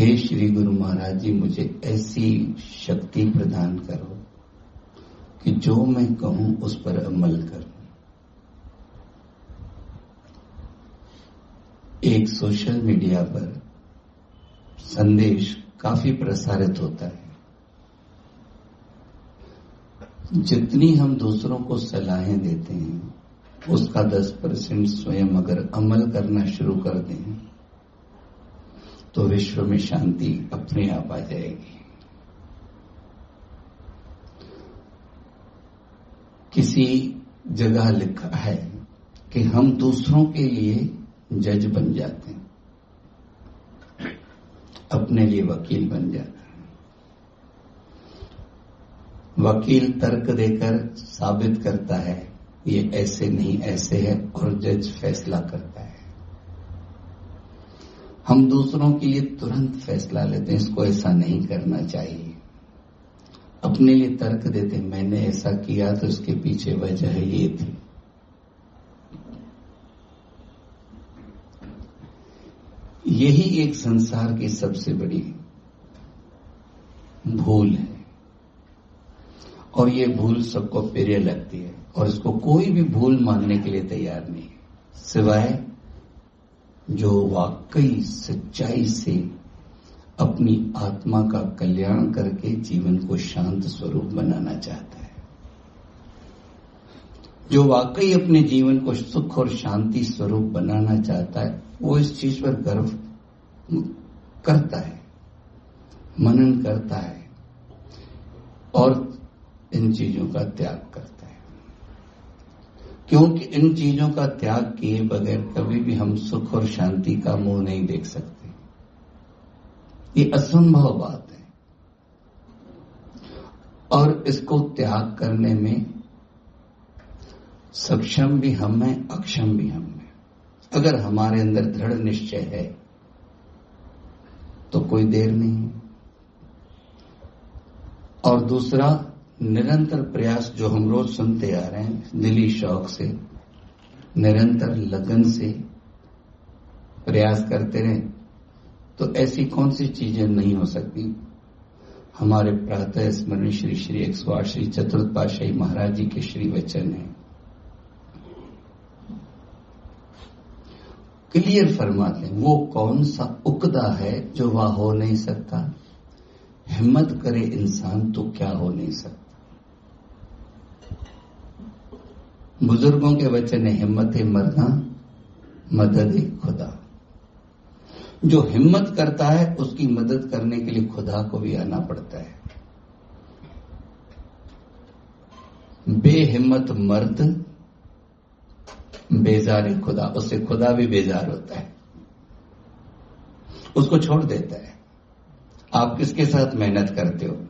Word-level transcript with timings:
हे 0.00 0.16
श्री 0.16 0.48
गुरु 0.50 0.72
महाराज 0.72 1.18
जी, 1.18 1.32
मुझे 1.32 1.80
ऐसी 1.84 2.56
शक्ति 2.58 3.30
प्रदान 3.30 3.78
करो 3.78 4.16
कि 5.44 5.50
जो 5.50 5.84
मैं 5.84 6.14
कहूँ 6.14 6.60
उस 6.60 6.82
पर 6.82 7.04
अमल 7.04 7.42
करूँ 7.42 7.72
एक 12.04 12.28
सोशल 12.28 12.82
मीडिया 12.82 13.22
पर 13.22 13.62
संदेश 14.78 15.64
काफ़ी 15.80 16.12
प्रसारित 16.12 16.80
होता 16.80 17.06
है। 17.06 17.22
जितनी 20.34 20.94
हम 20.94 21.16
दूसरों 21.16 21.58
को 21.58 21.78
सलाहें 21.78 22.40
देते 22.40 22.74
हैं, 22.74 23.14
उसका 23.70 24.02
10 24.02 24.30
परसेंट 24.30 24.86
स्वयं 24.86 25.28
अगर 25.28 25.70
अमल 25.74 26.10
करना 26.10 26.44
शुरू 26.46 26.74
कर 26.74 26.98
दें 26.98 27.49
तो 29.14 29.22
विश्व 29.22 29.66
में 29.66 29.78
शांति 29.78 30.50
अपने 30.52 30.90
आप 30.90 31.12
आ 31.12 31.18
जाएगी। 31.18 31.76
किसी 36.52 37.16
जगह 37.48 37.90
लिखा 37.90 38.28
है 38.28 38.72
कि 39.32 39.42
हम 39.42 39.72
दूसरों 39.72 40.24
के 40.24 40.42
लिए 40.42 40.98
जज 41.32 41.66
बन 41.66 41.92
जाते 41.92 42.30
हैं। 42.30 42.50
अपने 44.92 45.26
लिए 45.26 45.42
वकील 45.42 45.88
बन 45.88 46.10
जाते 46.10 46.30
हैं। 46.30 46.40
वकील 49.38 50.00
तर्क 50.00 50.30
देकर 50.30 50.94
साबित 50.94 51.62
करता 51.62 51.96
है, 51.96 52.32
ये 52.66 52.90
ऐसे 52.94 53.28
नहीं, 53.28 53.58
ऐसे 53.58 53.96
है, 53.96 54.28
और 54.28 54.58
जज 54.58 54.92
फैसला 54.92 55.40
करता 55.40 55.80
है। 55.80 55.89
हम 58.30 58.48
दूसरों 58.48 58.92
के 58.92 59.06
लिए 59.06 59.20
तुरंत 59.36 59.74
फैसला 59.76 60.22
लेते 60.24 60.52
हैं, 60.52 60.58
इसको 60.58 60.84
ऐसा 60.84 61.12
नहीं 61.12 61.40
करना 61.46 61.82
चाहिए। 61.82 62.34
अपने 63.62 63.94
लिए 63.94 64.16
तर्क 64.16 64.46
देते 64.46 64.78
मैंने 64.78 65.20
ऐसा 65.20 65.50
किया 65.52 65.92
तो 65.92 66.06
इसके 66.06 66.32
पीछे 66.32 66.74
वजह 66.74 67.16
ये 67.20 67.48
थी। 67.50 67.76
यही 73.08 73.62
एक 73.62 73.74
संसार 73.74 74.32
की 74.38 74.48
सबसे 74.48 74.92
बड़ी 74.94 75.22
भूल 77.26 77.70
है। 77.70 77.88
और 79.74 79.88
ये 79.88 80.06
भूल 80.06 80.42
सबको 80.42 80.82
प्रिय 80.82 81.18
लगती 81.18 81.58
है, 81.58 81.74
और 81.96 82.08
इसको 82.08 82.32
कोई 82.38 82.70
भी 82.70 82.82
भूल 82.82 83.18
मानने 83.24 83.58
के 83.58 83.70
लिए 83.70 83.82
तैयार 83.84 84.28
नहीं 84.28 84.42
है। 84.42 84.58
सिवाय 85.02 85.64
जो 86.90 87.26
वाकई 87.26 88.00
सच्चाई 88.00 88.84
से 88.84 89.30
अपनी 90.18 90.72
आत्मा 90.76 91.22
का 91.22 91.40
कल्याण 91.40 92.12
करके 92.12 92.54
जीवन 92.56 92.96
को 92.98 93.16
शांत 93.16 93.64
स्वरूप 93.64 94.04
बनाना 94.04 94.54
चाहता 94.54 94.98
है। 94.98 95.10
जो 97.52 97.64
वाकई 97.64 98.12
अपने 98.12 98.42
जीवन 98.42 98.78
को 98.78 98.94
सुख 98.94 99.38
और 99.38 99.48
शांति 99.48 100.04
स्वरूप 100.04 100.42
बनाना 100.42 101.00
चाहता 101.00 101.40
है, 101.40 101.62
वो 101.82 101.98
इस 101.98 102.20
चीज़ 102.20 102.42
पर 102.42 102.54
गर्व 102.54 102.98
करता 104.44 104.78
है, 104.78 105.00
मनन 106.20 106.62
करता 106.62 106.96
है 106.96 107.30
और 108.74 109.18
इन 109.72 109.92
चीज़ों 109.92 110.26
का 110.26 110.44
त्याग 110.44 110.86
करता 110.94 111.14
है। 111.14 111.19
क्योंकि 113.10 113.44
इन 113.44 113.74
चीज़ों 113.74 114.08
का 114.08 114.26
त्याग 114.26 114.64
किए 114.80 115.00
बगैर 115.02 115.40
कभी 115.56 115.80
भी 115.80 115.94
हम 115.94 116.14
सुख 116.16 116.52
और 116.54 116.66
शांति 116.66 117.14
का 117.16 117.36
मुँह 117.36 117.62
नहीं 117.62 117.86
देख 117.86 118.04
सकते। 118.06 118.48
ये 120.16 120.30
असंभव 120.30 120.98
बात 120.98 121.26
है। 121.30 121.46
और 123.90 124.24
इसको 124.26 124.58
त्याग 124.60 125.16
करने 125.18 125.54
में 125.54 125.86
सक्षम 127.72 128.40
भी 128.40 128.52
हम 128.52 128.82
हैं, 128.82 129.08
अक्षम 129.08 129.56
भी 129.56 129.68
हम 129.68 129.82
हैं। 129.82 130.12
अगर 130.72 131.00
हमारे 131.00 131.40
अंदर 131.40 131.64
दृढ़ 131.64 131.94
निश्चय 131.94 132.40
है 132.54 132.64
तो 134.72 134.80
कोई 134.80 135.04
देर 135.04 135.30
नहीं 135.32 135.70
और 138.24 138.44
दूसरा 138.44 139.09
निरंतर 139.40 140.02
प्रयास 140.02 140.52
जो 140.56 140.68
हम 140.68 140.88
रोज 140.90 141.08
सुनते 141.08 141.52
आ 141.52 141.66
रहे 141.68 141.82
हैं, 141.82 142.10
दिली 142.14 142.48
शौक 142.50 142.88
से, 142.88 143.04
निरंतर 144.16 144.74
लगन 144.76 145.22
से 145.22 145.48
प्रयास 147.06 147.44
करते 147.48 147.80
रहे 147.80 147.98
तो 148.98 149.12
ऐसी 149.14 149.44
कौन 149.44 149.70
सी 149.70 149.86
चीज़ें 149.88 150.26
नहीं 150.26 150.54
हो 150.54 150.64
सकती? 150.64 151.14
हमारे 152.18 152.50
प्रातः 152.56 153.10
स्मरण 153.10 153.50
श्री 153.50 153.74
श्री 153.74 153.98
एक 153.98 154.14
सौ 154.16 154.42
श्री 154.42 154.66
चतुर्थ 154.66 155.14
पाशाही 155.14 155.52
महाराज 155.52 155.94
जी 155.94 156.04
के 156.06 156.22
श्री 156.22 156.50
वचन 156.50 156.92
है। 156.92 157.08
क्लियर 161.32 161.74
फरमाते 161.74 162.26
हैं, 162.26 162.32
वो 162.32 162.56
कौन 162.66 163.02
सा 163.04 163.24
उकदा 163.46 163.86
है 163.92 164.32
जो 164.32 164.48
वह 164.50 164.66
हो 164.66 164.92
नहीं 164.92 165.16
सकता? 165.16 165.74
हिम्मत 166.68 167.20
करे 167.22 167.40
इंसान 167.40 168.10
तो 168.12 168.22
क्या 168.30 168.50
हो 168.50 168.68
नहीं 168.70 168.90
सकता? 168.90 169.29
बुज़ुर्गों 172.62 173.16
के 173.16 173.26
वचन 173.26 173.66
है 173.66 173.72
हिम्मत 173.72 174.16
मरना, 174.16 174.96
मदद 175.72 176.16
है 176.16 176.36
खुदा। 176.36 176.80
जो 178.24 178.42
हिम्मत 178.42 178.94
करता 178.96 179.28
है, 179.28 179.54
उसकी 179.54 179.86
मदद 179.86 180.30
करने 180.30 180.60
के 180.60 180.70
लिए 180.70 180.84
खुदा 180.84 181.22
को 181.22 181.38
भी 181.38 181.56
आना 181.56 181.78
पड़ता 181.78 182.18
है। 182.18 182.40
बेहिम्मत 185.88 186.70
मर्द, 186.70 187.44
बेजार 189.12 189.68
है 189.68 189.80
खुदा। 189.80 190.06
उससे 190.06 190.40
खुदा 190.40 190.72
भी 190.72 190.86
बेजार 190.86 191.30
होता 191.30 191.58
है। 191.58 191.74
उसको 193.76 193.98
छोड़ 193.98 194.24
देता 194.24 194.56
है। 194.56 194.80
आप 195.74 195.96
किसके 195.98 196.26
साथ 196.26 196.54
मेहनत 196.54 196.90
करते 196.90 197.26
हो? 197.26 197.46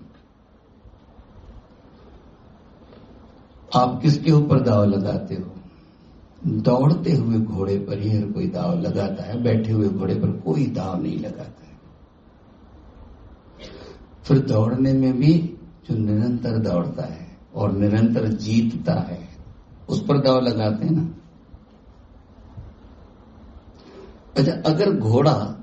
आप 3.74 4.00
किसके 4.02 4.32
ऊपर 4.32 4.60
दाव 4.60 4.84
लगाते 4.84 5.34
हो? 5.34 5.54
दौड़ते 6.46 7.12
हुए 7.12 7.38
घोड़े 7.38 7.78
पर 7.78 7.98
ही 7.98 8.10
हर 8.10 8.32
कोई 8.32 8.46
दाव 8.46 8.80
लगाता 8.80 9.24
है, 9.24 9.42
बैठे 9.42 9.72
हुए 9.72 9.88
घोड़े 9.88 10.14
पर 10.14 10.30
कोई 10.30 10.66
दाव 10.66 11.02
नहीं 11.02 11.18
लगाता 11.18 11.66
है। 11.66 11.78
फिर 14.22 14.38
दौड़ने 14.38 14.92
में 14.92 15.18
भी 15.18 15.58
जो 15.90 15.96
निरंतर 15.96 16.58
दौड़ता 16.58 17.04
है 17.04 17.38
और 17.54 17.72
निरंतर 17.72 18.28
जीतता 18.28 18.94
है, 18.94 19.28
उस 19.88 20.06
पर 20.06 20.18
दाव 20.18 20.40
लगाते 20.40 20.86
हैं 20.86 20.92
ना? 20.92 21.08
अच्छा 24.36 24.52
अगर 24.52 24.96
घोड़ा 24.96 25.56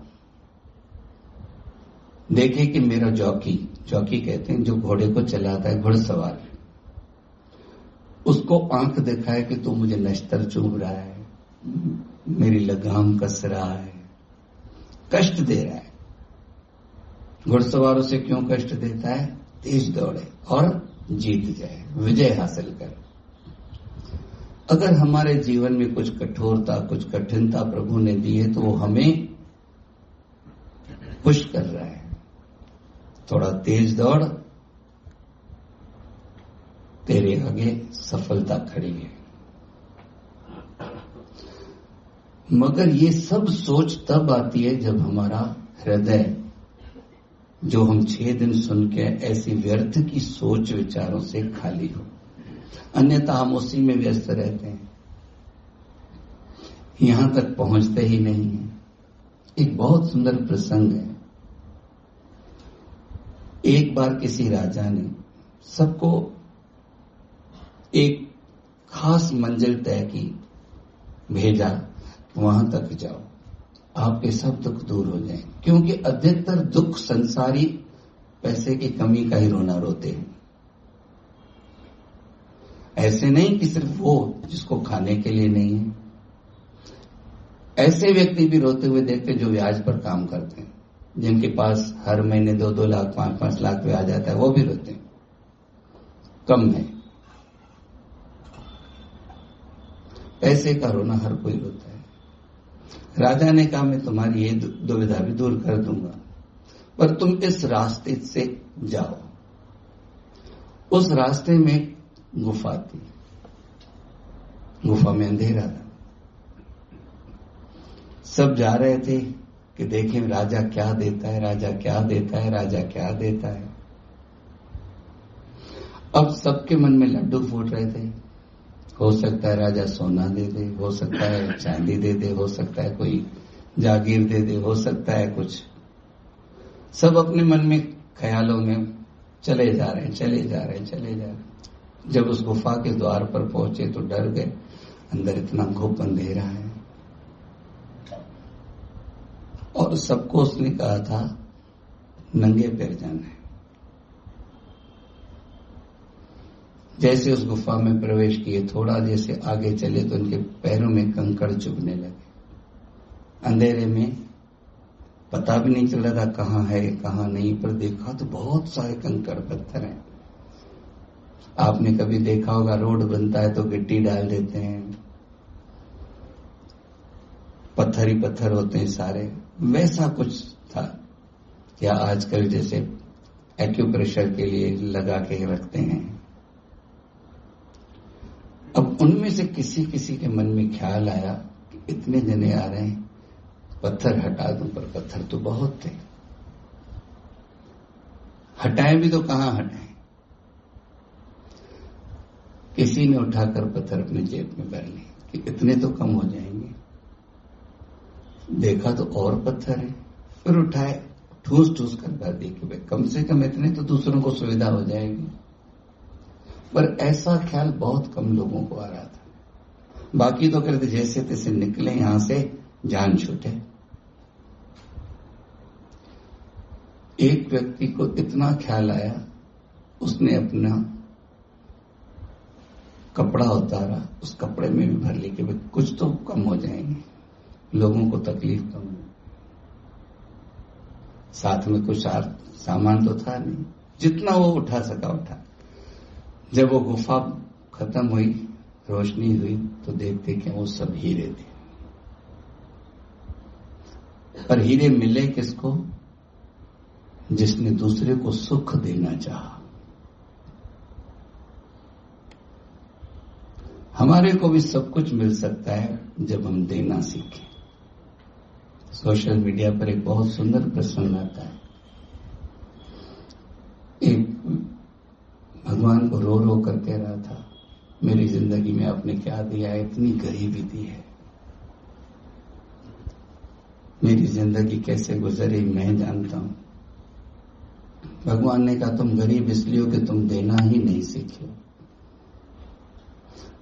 देखे 2.31 2.66
कि 2.66 2.79
मेरा 2.79 3.09
जॉकी 3.09 3.69
जॉकी 3.88 4.22
कहते 4.22 4.53
हैं, 4.53 4.63
जो 4.63 4.75
घोड़े 4.75 5.07
को 5.07 5.22
चलाता 5.22 5.69
है 5.69 5.81
घुड़सवार 5.81 6.47
उसको 8.28 8.60
आँख 8.68 9.00
दिखाए 9.00 9.44
कि 9.44 9.56
तू 9.56 9.72
मुझे 9.72 9.96
नश्तर 9.96 10.44
चुभ 10.46 10.80
रहा 10.82 10.92
है, 10.92 11.26
मेरी 12.30 12.60
लगाम 12.60 13.18
कस 13.18 13.42
रहा 13.46 13.72
है, 13.72 13.94
कष्ट 15.16 15.42
दे 15.42 15.64
रहा 15.64 15.76
है। 15.76 15.92
घुड़सवार 17.48 17.96
उसे 17.96 18.18
क्यों 18.18 18.42
कष्ट 18.44 18.74
देता 18.76 19.10
है? 19.10 19.26
तेज 19.64 19.90
दौड़े 19.90 20.28
और 20.48 20.66
जीत 21.12 21.58
जाए, 21.58 21.84
विजय 21.96 22.34
हासिल 22.34 22.74
कर। 22.74 22.96
अगर 24.70 24.94
हमारे 24.94 25.36
जीवन 25.36 25.74
में 25.74 25.94
कुछ 25.96 26.09
कठोरता, 26.18 26.80
कुछ 26.80 27.09
कठिनता 27.12 27.64
प्रभु 27.64 28.00
ने 28.00 28.14
दी 28.14 28.38
है 28.38 28.54
तो 28.54 28.62
वो 28.62 28.74
हमें 28.76 29.28
पुश 31.24 31.44
कर 31.46 31.64
रहा 31.64 31.86
है। 31.86 32.02
थोड़ा 33.32 33.52
तेज 33.59 33.96
दौड़ 33.97 34.23
तेरे 37.08 37.40
आगे 37.40 37.88
सफलता 37.92 38.58
खड़ी 38.58 38.92
है। 38.92 39.18
मगर 42.54 42.90
ये 42.90 43.12
सब 43.12 43.48
सोच 43.48 44.00
तब 44.09 44.32
आती 44.32 44.64
है 44.64 44.76
जब 44.76 45.00
हमारा 45.00 45.56
हृदय, 45.86 46.38
जो 47.66 47.84
हम 47.84 48.06
छह 48.06 48.34
दिन 48.34 48.62
सुन 48.62 48.90
के 48.90 49.02
ऐसी 49.02 49.54
व्यर्थ 49.54 50.14
की 50.14 50.20
सोच 50.20 50.72
विचारों 50.72 51.20
से 51.20 51.48
खाली 51.48 51.88
हो। 51.88 52.02
अन्यथा 52.96 53.34
हम 53.34 53.56
उसी 53.56 53.82
में 53.82 53.96
व्यस्त 53.96 54.30
रहते 54.30 54.68
हैं। 54.68 54.92
यहाँ 57.02 57.34
तक 57.34 57.56
पहुँचते 57.56 58.02
ही 58.02 58.20
नहीं 58.20 58.52
है। 58.52 58.82
एक 59.59 59.78
बहुत 59.78 60.12
सुंदर 60.12 60.36
प्रसंग 60.36 60.92
है। 60.92 61.16
एक 63.66 63.96
बार 63.96 64.16
किसी 64.16 64.50
राजा 64.50 64.90
ने 64.90 65.12
सबको 65.64 66.34
एक 67.95 68.31
खास 68.89 69.34
मंजिल 69.34 69.84
तय 69.84 70.01
की, 70.01 70.39
भेजा, 71.31 71.81
वहाँ 72.37 72.72
तक 72.72 72.93
जाओ। 72.93 73.22
आपके 73.97 74.31
सब 74.31 74.61
दुख 74.61 74.84
दूर 74.84 75.07
हो 75.07 75.19
जाए, 75.19 75.43
क्योंकि 75.63 75.91
अधिकतर 75.91 76.55
दुख 76.55 76.97
संसारी 76.97 77.79
पैसे 78.43 78.75
की 78.75 78.89
कमी 78.89 79.29
का 79.29 79.35
ही 79.35 79.47
रोना 79.49 79.78
रोते 79.78 80.09
हैं। 80.09 80.35
ऐसे 82.97 83.29
नहीं 83.29 83.59
कि 83.59 83.66
सिर्फ़ 83.66 83.97
वो 83.97 84.41
जिसको 84.49 84.79
खाने 84.79 85.16
के 85.16 85.29
लिए 85.29 85.47
नहीं 85.47 85.78
है। 85.78 85.95
ऐसे 87.78 88.13
व्यक्ति 88.13 88.47
भी 88.47 88.59
रोते 88.59 88.87
हुए 88.87 89.01
देखते 89.01 89.34
जो 89.34 89.49
ब्याज 89.49 89.85
पर 89.85 89.97
काम 89.97 90.25
करते 90.25 90.61
हैं। 90.61 90.73
जिनके 91.17 91.47
पास 91.47 91.95
हर 92.05 92.22
महीने 92.22 92.53
दो 92.53 92.72
दो 92.72 92.85
लाख, 92.85 93.05
पाँच 93.05 93.39
पाँच 93.39 93.61
लाख 93.61 93.75
पे 93.75 93.93
आता 93.93 94.31
है, 94.31 94.35
वो 94.35 94.49
भी 94.49 94.63
रोते 94.63 94.91
हैं। 94.91 95.11
कम 96.47 96.72
है। 96.72 96.97
पैसे 100.41 100.73
का 100.75 100.89
रोना 100.89 101.16
हर 101.16 101.35
कोई 101.35 101.53
रोता 101.53 101.91
है। 101.91 102.05
राजा 103.19 103.51
ने 103.51 103.66
कहा, 103.66 103.84
मैं 103.84 103.99
तुम्हारी 104.01 104.43
ये 104.43 104.51
दुविधा 104.85 105.19
भी 105.19 105.34
दूर 105.34 105.59
कर 105.59 105.78
दूँगा, 105.78 106.13
पर 106.99 107.16
तुम 107.16 107.37
इस 107.37 107.66
रास्ते 107.66 108.16
से 108.16 108.61
जाओ। 108.84 109.17
उस 110.91 111.11
रास्ते 111.11 111.57
में 111.57 111.95
गुफा 112.35 112.78
थी। 112.78 113.01
गुफा 114.85 115.11
में 115.11 115.28
अंधेरा 115.28 115.67
था। 115.67 115.85
सब 118.25 118.55
जा 118.55 118.73
रहे 118.73 118.97
थे 118.97 119.19
कि 119.78 119.85
देखें 119.85 120.28
राजा 120.28 120.61
क्या 120.61 120.91
देता 120.93 121.28
है, 121.28 121.39
राजा 121.39 121.72
क्या 121.72 122.01
देता 122.01 122.39
है, 122.39 122.49
राजा 122.51 122.81
क्या 122.84 123.11
देता 123.11 123.47
है। 123.47 123.69
अब 126.16 126.29
सबके 126.35 126.75
मन 126.75 126.91
में 126.91 127.07
लड्डू 127.07 127.39
फूट 127.47 127.69
रहे 127.69 127.85
थे। 127.85 128.27
हो 128.99 129.11
सकता 129.11 129.47
है 129.47 129.55
राजा 129.55 129.85
सोना 129.85 130.28
दे 130.28 130.47
दे, 130.47 130.66
हो 130.66 130.91
सकता 130.91 131.26
है 131.26 131.58
चांदी 131.58 131.97
दे 131.97 132.14
दे, 132.14 132.32
हो 132.32 132.47
सकता 132.47 132.84
है 132.84 132.96
कोई 132.96 133.32
जागीर 133.79 134.23
दे 134.23 134.41
दे, 134.41 134.55
हो 134.55 134.76
सकता 134.76 135.14
है 135.14 135.28
कुछ। 135.28 135.64
सब 136.94 137.17
अपने 137.17 137.44
मन 137.44 137.59
में 137.59 137.97
ख्यालों 138.17 138.58
में 138.58 139.05
चले 139.44 139.73
जा 139.73 139.85
रहे 139.85 140.05
हैं, 140.05 140.11
चले 140.11 140.41
जा 140.41 140.64
रहे 140.64 140.78
हैं, 140.78 140.85
चले 140.85 141.16
जा 141.16 141.23
रहे 141.23 141.34
हैं। 141.34 141.46
जब 142.09 142.26
उस 142.26 142.44
गुफा 142.44 142.73
के 142.73 142.94
द्वार 142.94 143.26
पर 143.26 143.47
पहुँचे 143.47 143.88
तो 143.88 143.99
डर 143.99 144.28
गए। 144.28 144.53
अंदर 145.14 145.38
इतना 145.38 145.66
घुप 145.66 146.02
अंधेरा 146.02 146.44
है। 146.44 146.72
और 149.76 149.97
सबको 149.97 150.41
उसने 150.41 150.70
कहा 150.70 150.99
था, 150.99 151.38
नंगे 152.35 152.67
पैर 152.67 152.94
जाना 152.94 153.14
है। 153.14 153.36
जैसे 156.99 157.34
उस 157.34 157.46
गुफा 157.46 157.78
में 157.78 158.02
प्रवेश 158.02 158.38
किए, 158.38 158.67
थोड़ा 158.67 158.99
जैसे 158.99 159.40
आगे 159.46 159.73
चले 159.73 160.03
तो 160.03 160.16
उनके 160.16 160.38
पैरों 160.38 160.90
में 160.90 161.11
कंकड़ 161.11 161.53
चुभने 161.53 161.96
लगे। 161.96 162.28
अंधेरे 163.44 163.85
में 163.85 164.17
पता 165.32 165.58
भी 165.58 165.73
नहीं 165.73 165.88
चल 165.88 165.99
रहा 165.99 166.26
था 166.26 166.32
कहाँ 166.32 166.64
है, 166.64 166.96
कहाँ 166.96 167.28
नहीं, 167.28 167.61
पर 167.61 167.72
देखा 167.72 168.14
तो 168.14 168.26
बहुत 168.26 168.70
सारे 168.70 168.94
कंकड़ 168.94 169.40
पत्थर 169.40 169.82
हैं। 169.82 170.05
आपने 171.59 171.94
कभी 171.94 172.17
देखा 172.17 172.52
होगा, 172.52 172.76
रोड 172.76 173.03
बनता 173.03 173.40
है 173.40 173.53
तो 173.53 173.64
गिट्टी 173.64 173.99
डाल 173.99 174.28
देते 174.28 174.59
हैं। 174.59 174.97
पत्थर 177.78 178.08
ही 178.08 178.20
पत्थर 178.20 178.52
होते 178.52 178.78
हैं 178.78 178.88
सारे। 178.88 179.34
वैसा 179.61 180.08
कुछ 180.08 180.44
था 180.47 180.99
या 181.84 181.94
आजकल 181.94 182.47
जैसे 182.47 182.97
एक्यूप्रेशर 183.61 184.34
के 184.34 184.46
लिए 184.46 184.78
लगा 184.78 185.17
के 185.17 185.46
रखते 185.46 185.79
हैं? 185.79 186.16
उनमें 189.02 189.29
से 189.29 189.46
किसी 189.46 189.85
किसी 189.85 190.17
के 190.17 190.28
मन 190.28 190.46
में 190.46 190.79
ख्याल 190.79 191.09
आया 191.09 191.34
कि 191.72 191.94
इतने 191.94 192.22
जने 192.22 192.53
आ 192.53 192.66
रहे 192.66 192.88
हैं, 192.88 193.11
पत्थर 193.84 194.20
हटा 194.20 194.52
दूँ, 194.52 194.67
पर 194.67 194.82
पत्थर 194.82 195.22
तो 195.22 195.40
बहुत 195.40 195.79
थे। 195.85 195.90
हटाए 198.64 198.96
भी 198.96 199.09
तो 199.09 199.22
कहाँ 199.22 199.52
हटाए? 199.53 199.88
किसी 202.76 203.08
ने 203.08 203.17
उठाकर 203.17 203.66
पत्थर 203.66 204.03
अपने 204.03 204.22
जेब 204.22 204.55
में 204.59 204.72
भर 204.72 204.84
लिए 204.84 205.05
कि 205.32 205.44
इतने 205.47 205.76
तो 205.76 205.90
कम 205.90 206.09
हो 206.09 206.23
जाएँगे। 206.23 206.76
देखा 208.52 208.91
तो 208.91 209.05
और 209.05 209.41
पत्थर 209.41 209.79
है, 209.79 209.91
फिर 210.44 210.58
उठाए, 210.58 211.09
ठूस 211.46 211.78
ठूस 211.78 211.96
कर 211.96 212.11
भर 212.11 212.34
दी 212.34 212.49
कि 212.49 212.85
कम 212.90 213.08
से 213.08 213.23
कम 213.23 213.44
इतने 213.44 213.72
तो 213.72 213.84
दूसरों 213.84 214.22
को 214.22 214.32
सुविधा 214.32 214.70
हो 214.70 214.84
जाएगी। 214.84 215.28
पर 216.73 216.97
ऐसा 217.02 217.37
ख्याल 217.37 217.72
बहुत 217.72 218.14
कम 218.14 218.34
लोगों 218.34 218.64
को 218.64 218.75
आ 218.75 218.85
रहा 218.85 219.03
था। 219.03 219.23
बाकी 220.16 220.49
तो 220.49 220.61
कहते 220.61 220.87
जैसे 220.87 221.22
तैसे 221.22 221.52
निकले 221.52 221.91
यहाँ 221.91 222.19
से, 222.19 222.59
जान 222.85 223.17
छूटे। 223.17 223.61
एक 227.19 227.49
व्यक्ति 227.49 227.87
को 227.87 228.08
इतना 228.08 228.52
ख्याल 228.52 228.91
आया, 228.91 229.25
उसने 230.02 230.35
अपना 230.35 230.93
कपड़ा 233.16 233.46
उतारा, 233.46 234.08
उस 234.23 234.35
कपड़े 234.35 234.70
में 234.70 234.87
भी 234.87 234.96
भर 234.96 235.13
ली 235.13 235.29
कि 235.29 235.43
भाई 235.43 235.58
कुछ 235.73 235.96
तो 235.99 236.09
कम 236.09 236.41
हो 236.41 236.55
जाएँगे, 236.55 236.96
लोगों 237.75 238.09
को 238.09 238.17
तकलीफ़ 238.17 238.63
कम 238.63 238.79
हो। 238.79 239.03
साथ 241.34 241.67
में 241.67 241.85
कुछ 241.85 242.08
सामान 242.58 243.05
तो 243.05 243.13
था 243.13 243.37
नहीं, 243.37 243.66
जितना 243.99 244.31
वो 244.31 244.52
उठा 244.52 244.79
सका 244.79 245.08
उठा। 245.08 245.43
जब 246.53 246.72
वो 246.72 246.79
गुफा 246.79 247.41
खत्म 247.73 248.08
हुई, 248.08 248.49
रोशनी 248.90 249.38
हुई 249.38 249.58
तो 249.58 249.91
देखते 249.91 250.34
कि 250.34 250.49
वो 250.49 250.66
सब 250.66 250.94
हीरे 250.96 251.35
थे। 251.40 251.58
पर 254.49 254.59
हीरे 254.59 254.90
मिले 254.90 255.28
किसको? 255.28 255.85
जिसने 257.32 257.72
दूसरे 257.72 258.15
को 258.15 258.32
सुख 258.32 258.75
देना 258.75 259.17
चाहा। 259.17 259.62
हमारे 263.98 264.34
को 264.34 264.50
भी 264.50 264.62
सब 264.62 264.91
कुछ 264.91 265.13
मिल 265.13 265.36
सकता 265.36 265.74
है 265.74 266.12
जब 266.22 266.46
हम 266.46 266.65
देना 266.65 267.01
सीखें। 267.01 267.48
सोशल 268.94 269.38
मीडिया 269.38 269.72
पर 269.72 269.89
एक 269.89 270.05
बहुत 270.05 270.32
सुंदर 270.32 270.70
प्रसंग 270.70 271.17
आता 271.17 271.41
है। 271.41 271.62
एक 274.03 274.38
भगवान 275.67 276.10
को 276.10 276.19
रो 276.19 276.38
रो 276.38 276.58
कर 276.58 276.77
कह 276.77 276.98
रहा 276.98 277.15
था, 277.17 277.46
मेरी 278.03 278.27
ज़िंदगी 278.27 278.72
में 278.72 278.86
आपने 278.86 279.13
क्या 279.13 279.41
दिया? 279.41 279.72
है 279.72 279.81
इतनी 279.81 280.12
गरीबी 280.12 280.62
दी 280.62 280.84
है। 280.84 281.05
मेरी 284.03 284.25
ज़िंदगी 284.25 284.79
कैसे 284.79 285.19
गुजरी 285.19 285.60
मैं 285.62 285.98
जानता 285.98 286.38
हूँ। 286.38 286.55
भगवान 288.25 288.63
ने 288.63 288.75
कहा, 288.75 288.98
तुम 288.98 289.18
गरीब 289.18 289.50
इसलिए 289.50 289.80
हो 289.80 289.92
कि 289.92 289.98
तुम 289.98 290.27
देना 290.27 290.60
ही 290.60 290.77
नहीं 290.77 291.01
सीखे। 291.01 291.50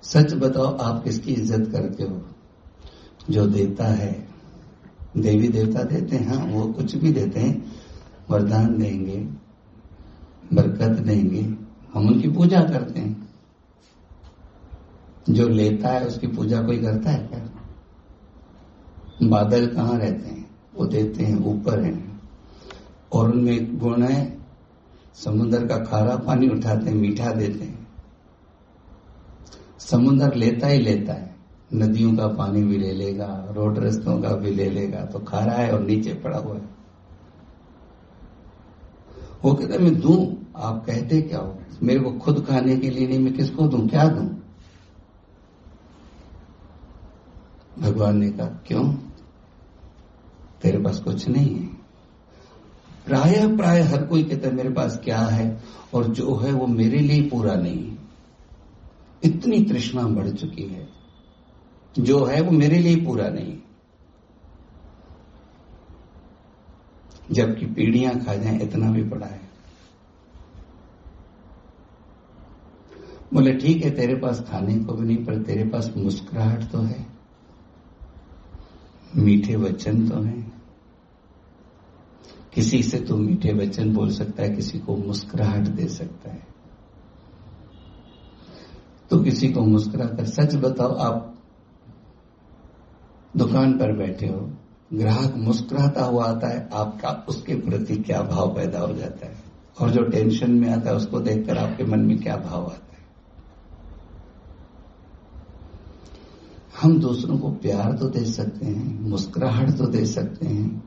सच 0.03 0.33
बताओ, 0.33 0.77
आप 0.77 1.03
किसकी 1.03 1.33
इज़्ज़त 1.33 1.71
करते 1.71 2.03
हो? 2.03 2.21
जो 3.29 3.47
देता 3.47 3.85
है। 3.85 4.13
देवी 5.17 5.47
देवता 5.47 5.83
देते 5.83 6.15
हैं 6.15 6.27
हाँ 6.27 6.45
वो 6.45 6.65
कुछ 6.73 6.95
भी 6.95 7.11
देते 7.11 7.39
हैं, 7.39 7.71
वरदान 8.29 8.77
देंगे, 8.77 9.17
बरकत 10.53 10.99
देंगे। 10.99 11.64
हम 11.95 12.07
उनकी 12.07 12.27
पूजा 12.29 12.61
करते 12.61 12.99
हैं। 12.99 13.29
जो 15.29 15.47
लेता 15.47 15.89
है, 15.89 16.07
उसकी 16.07 16.27
पूजा 16.27 16.61
कोई 16.61 16.81
करता 16.81 17.09
है 17.09 17.27
क्या? 17.27 17.51
बादल 19.27 19.67
कहाँ 19.67 19.97
रहते 19.97 20.29
हैं? 20.29 20.49
वो 20.75 20.85
देते 20.85 21.23
हैं, 21.23 21.45
ऊपर 21.45 21.83
हैं। 21.83 22.21
और 23.13 23.31
उनमें 23.31 23.53
एक 23.53 23.79
गुण 23.79 24.03
है, 24.03 24.37
समुद्र 25.13 25.67
का 25.67 25.77
खारा 25.77 26.15
पानी 26.15 26.49
उठाते 26.49 26.89
हैं, 26.89 26.97
मीठा 26.97 27.31
देते 27.31 27.65
हैं। 27.65 27.87
समुद्र 29.79 30.35
लेता 30.35 30.67
ही 30.67 30.79
लेता 30.79 31.13
है। 31.13 31.35
नदियों 31.73 32.15
का 32.15 32.27
पानी 32.27 32.63
भी 32.63 32.77
ले 32.77 32.91
लेगा, 32.91 33.47
रोड 33.51 33.79
रस्तों 33.79 34.21
का 34.21 34.29
भी 34.29 34.51
ले 34.51 34.69
लेगा 34.69 35.05
तो 35.05 35.19
खारा 35.19 35.53
है 35.53 35.71
और 35.71 35.79
नीचे 35.79 36.13
पड़ा 36.13 36.37
हुआ 36.37 36.55
है। 36.55 36.75
वो 39.43 39.53
कहते 39.53 39.77
मैं 39.77 40.01
दू 40.01 40.34
आप 40.57 40.85
कहते 40.85 41.21
क्या 41.21 41.39
हो? 41.39 41.59
मेरे 41.83 41.99
को 41.99 42.11
खुद 42.11 42.45
खाने 42.45 42.77
के 42.77 42.89
लिए 42.89 43.07
नहीं, 43.07 43.19
मैं 43.19 43.33
किसको 43.33 43.67
दू? 43.67 43.87
क्या 43.87 44.07
दू? 44.07 44.21
भगवान 47.81 48.17
ने 48.17 48.31
कहा, 48.31 48.47
क्यों? 48.47 48.93
तेरे 50.61 50.77
पास 50.77 50.99
कुछ 50.99 51.27
नहीं 51.27 51.55
है। 51.55 51.65
प्राय 53.05 53.57
प्राय 53.57 53.81
हर 53.81 54.05
कोई 54.05 54.23
कहता 54.23 54.47
है, 54.47 54.53
मेरे 54.53 54.69
पास 54.69 55.01
क्या 55.03 55.19
है? 55.19 55.63
और 55.93 56.07
जो 56.07 56.35
है 56.35 56.51
वो 56.51 56.67
मेरे 56.67 56.99
लिए 56.99 57.29
पूरा 57.29 57.55
नहीं 57.55 57.91
है। 57.91 57.97
इतनी 59.23 59.63
तृष्णा 59.63 60.03
बढ़ 60.03 60.29
चुकी 60.29 60.63
है। 60.63 60.89
जो 61.99 62.25
है 62.25 62.41
वो 62.41 62.51
मेरे 62.51 62.79
लिए 62.79 62.95
पूरा 62.95 63.29
नहीं 63.29 63.57
जबकि 67.31 67.65
पीढ़ियाँ 67.65 68.19
खा 68.19 68.35
जाए, 68.35 68.59
इतना 68.59 68.91
भी 68.91 69.09
पड़ा 69.09 69.27
है। 69.27 69.54
बोले, 73.35 73.53
ठीक 73.53 73.83
है, 73.83 73.91
तेरे 73.91 74.15
पास 74.15 74.45
खाने 74.51 74.79
को 74.79 74.93
भी 74.93 75.05
नहीं, 75.05 75.25
पर 75.25 75.43
तेरे 75.43 75.63
पास 75.63 75.93
मुस्कुराहट 75.97 76.71
तो 76.71 76.77
है। 76.77 77.05
मीठे 79.15 79.55
वचन 79.55 80.09
तो 80.09 80.21
है। 80.21 80.51
किसी 82.53 82.83
से 82.83 82.99
तो 82.99 83.17
मीठे 83.17 83.53
वचन 83.53 83.93
बोल 83.93 84.09
सकता 84.09 84.43
है, 84.43 84.49
किसी 84.49 84.79
को 84.79 84.95
मुस्कुराहट 84.97 85.67
दे 85.67 85.87
सकता 85.87 86.31
है। 86.31 86.47
तो 89.09 89.19
किसी 89.19 89.49
को 89.49 89.61
मुस्कुरा 89.61 90.05
कर 90.05 90.25
सच 90.25 90.55
बताओ, 90.55 90.95
आप 90.95 91.39
दुकान 93.37 93.73
पर 93.73 93.97
बैठे 93.97 94.27
हो, 94.27 94.51
ग्राहक 94.93 95.35
मुस्कुराता 95.35 96.03
हुआ 96.03 96.25
आता 96.25 96.47
है, 96.47 96.69
आपका, 96.73 97.25
उसके 97.29 97.55
प्रति 97.55 97.95
क्या 97.95 98.21
भाव 98.21 98.55
पैदा 98.55 98.79
हो 98.79 98.93
जाता 98.93 99.27
है? 99.27 99.35
और 99.81 99.89
जो 99.89 100.03
टेंशन 100.03 100.51
में 100.51 100.69
आता 100.69 100.89
है, 100.89 100.95
उसको 100.95 101.19
देखकर 101.19 101.57
आपके 101.57 101.83
मन 101.83 101.99
में 101.99 102.19
क्या 102.19 102.37
भाव 102.37 102.63
आता 102.65 102.75
है? 102.75 102.84
हम 106.75 106.99
दूसरों 106.99 107.37
को 107.37 107.51
प्यार 107.51 107.93
तो 107.93 108.09
दे 108.09 108.23
सकते 108.25 108.65
हैं, 108.65 108.99
मुस्कुराहट 109.01 109.77
तो 109.77 109.85
दे 109.87 110.05
सकते 110.05 110.47
हैं। 110.47 110.83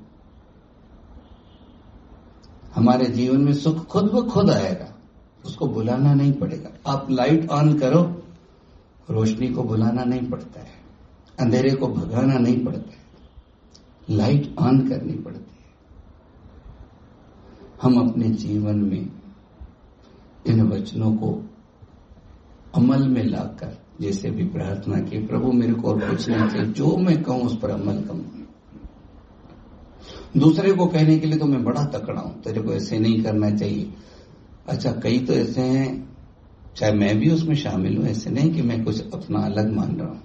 हमारे 2.75 3.07
जीवन 3.07 3.41
में 3.41 3.53
सुख 3.55 3.85
खुद 3.87 4.11
ब 4.13 4.29
खुद 4.31 4.51
आएगा, 4.51 4.93
उसको 5.45 5.67
बुलाना 5.67 6.15
नहीं 6.15 6.33
पड़ेगा। 6.33 6.71
आप 6.87 7.11
लाइट 7.11 7.49
ऑन 7.51 7.79
करो, 7.79 8.03
रोशनी 9.11 9.49
को 9.49 9.63
बुलाना 9.63 10.05
नहीं 10.05 10.29
पड़ता 10.31 10.61
है, 10.61 10.77
अंधेरे 11.39 11.71
को 11.71 11.87
भगाना 11.89 12.39
नहीं 12.39 12.65
पड़ता 12.65 12.91
है, 12.91 13.07
लाइट 14.11 14.55
ऑन 14.59 14.89
करनी 14.89 15.15
पड़ती 15.15 15.39
है। 15.39 15.57
हम 17.83 17.99
अपने 18.01 18.29
जीवन 18.37 18.79
में 18.83 19.11
इन 20.47 20.63
वचनों 20.69 21.13
को 21.17 21.31
अमल 22.79 23.09
में 23.09 23.25
लाकर, 23.25 23.79
जैसे 24.01 24.31
भी 24.31 24.45
प्रार्थना 24.45 25.01
की, 25.01 25.27
प्रभु 25.27 25.53
मेरे 25.53 25.73
को 25.73 25.89
और 25.89 26.11
कुछ 26.11 26.29
नहीं 26.29 26.49
चाहिए 26.49 26.67
जो 26.67 26.97
मैं 26.97 27.23
कहूँ 27.23 27.43
उस 27.43 27.59
पर 27.59 27.71
अमल 27.71 28.03
करूँ। 28.03 28.25
दूसरे 30.37 30.73
को 30.73 30.87
कहने 30.87 31.19
के 31.19 31.27
लिए 31.27 31.39
तो 31.39 31.47
मैं 31.47 31.65
बड़ा 31.65 31.85
तकड़ा 31.85 32.21
हूँ, 32.21 32.43
तेरे 32.43 32.61
को 32.61 32.73
ऐसे 32.73 32.99
नहीं 32.99 33.23
करना 33.23 33.51
चाहिए। 33.51 33.93
अच्छा 34.69 34.93
कई 34.93 35.19
तो 35.19 35.33
ऐसे 35.33 35.61
हैं, 35.61 36.09
चाहे 36.77 36.93
मैं 36.93 37.19
भी 37.19 37.31
उसमें 37.31 37.55
शामिल 37.55 37.97
हूँ, 37.97 38.07
ऐसे 38.07 38.31
नहीं 38.31 38.55
कि 38.55 38.63
मैं 38.63 38.85
कुछ 38.85 39.15
अपना 39.15 39.39
अलग 39.39 39.73
मान 39.73 39.97
रहा 39.97 40.09
हूँ। 40.09 40.23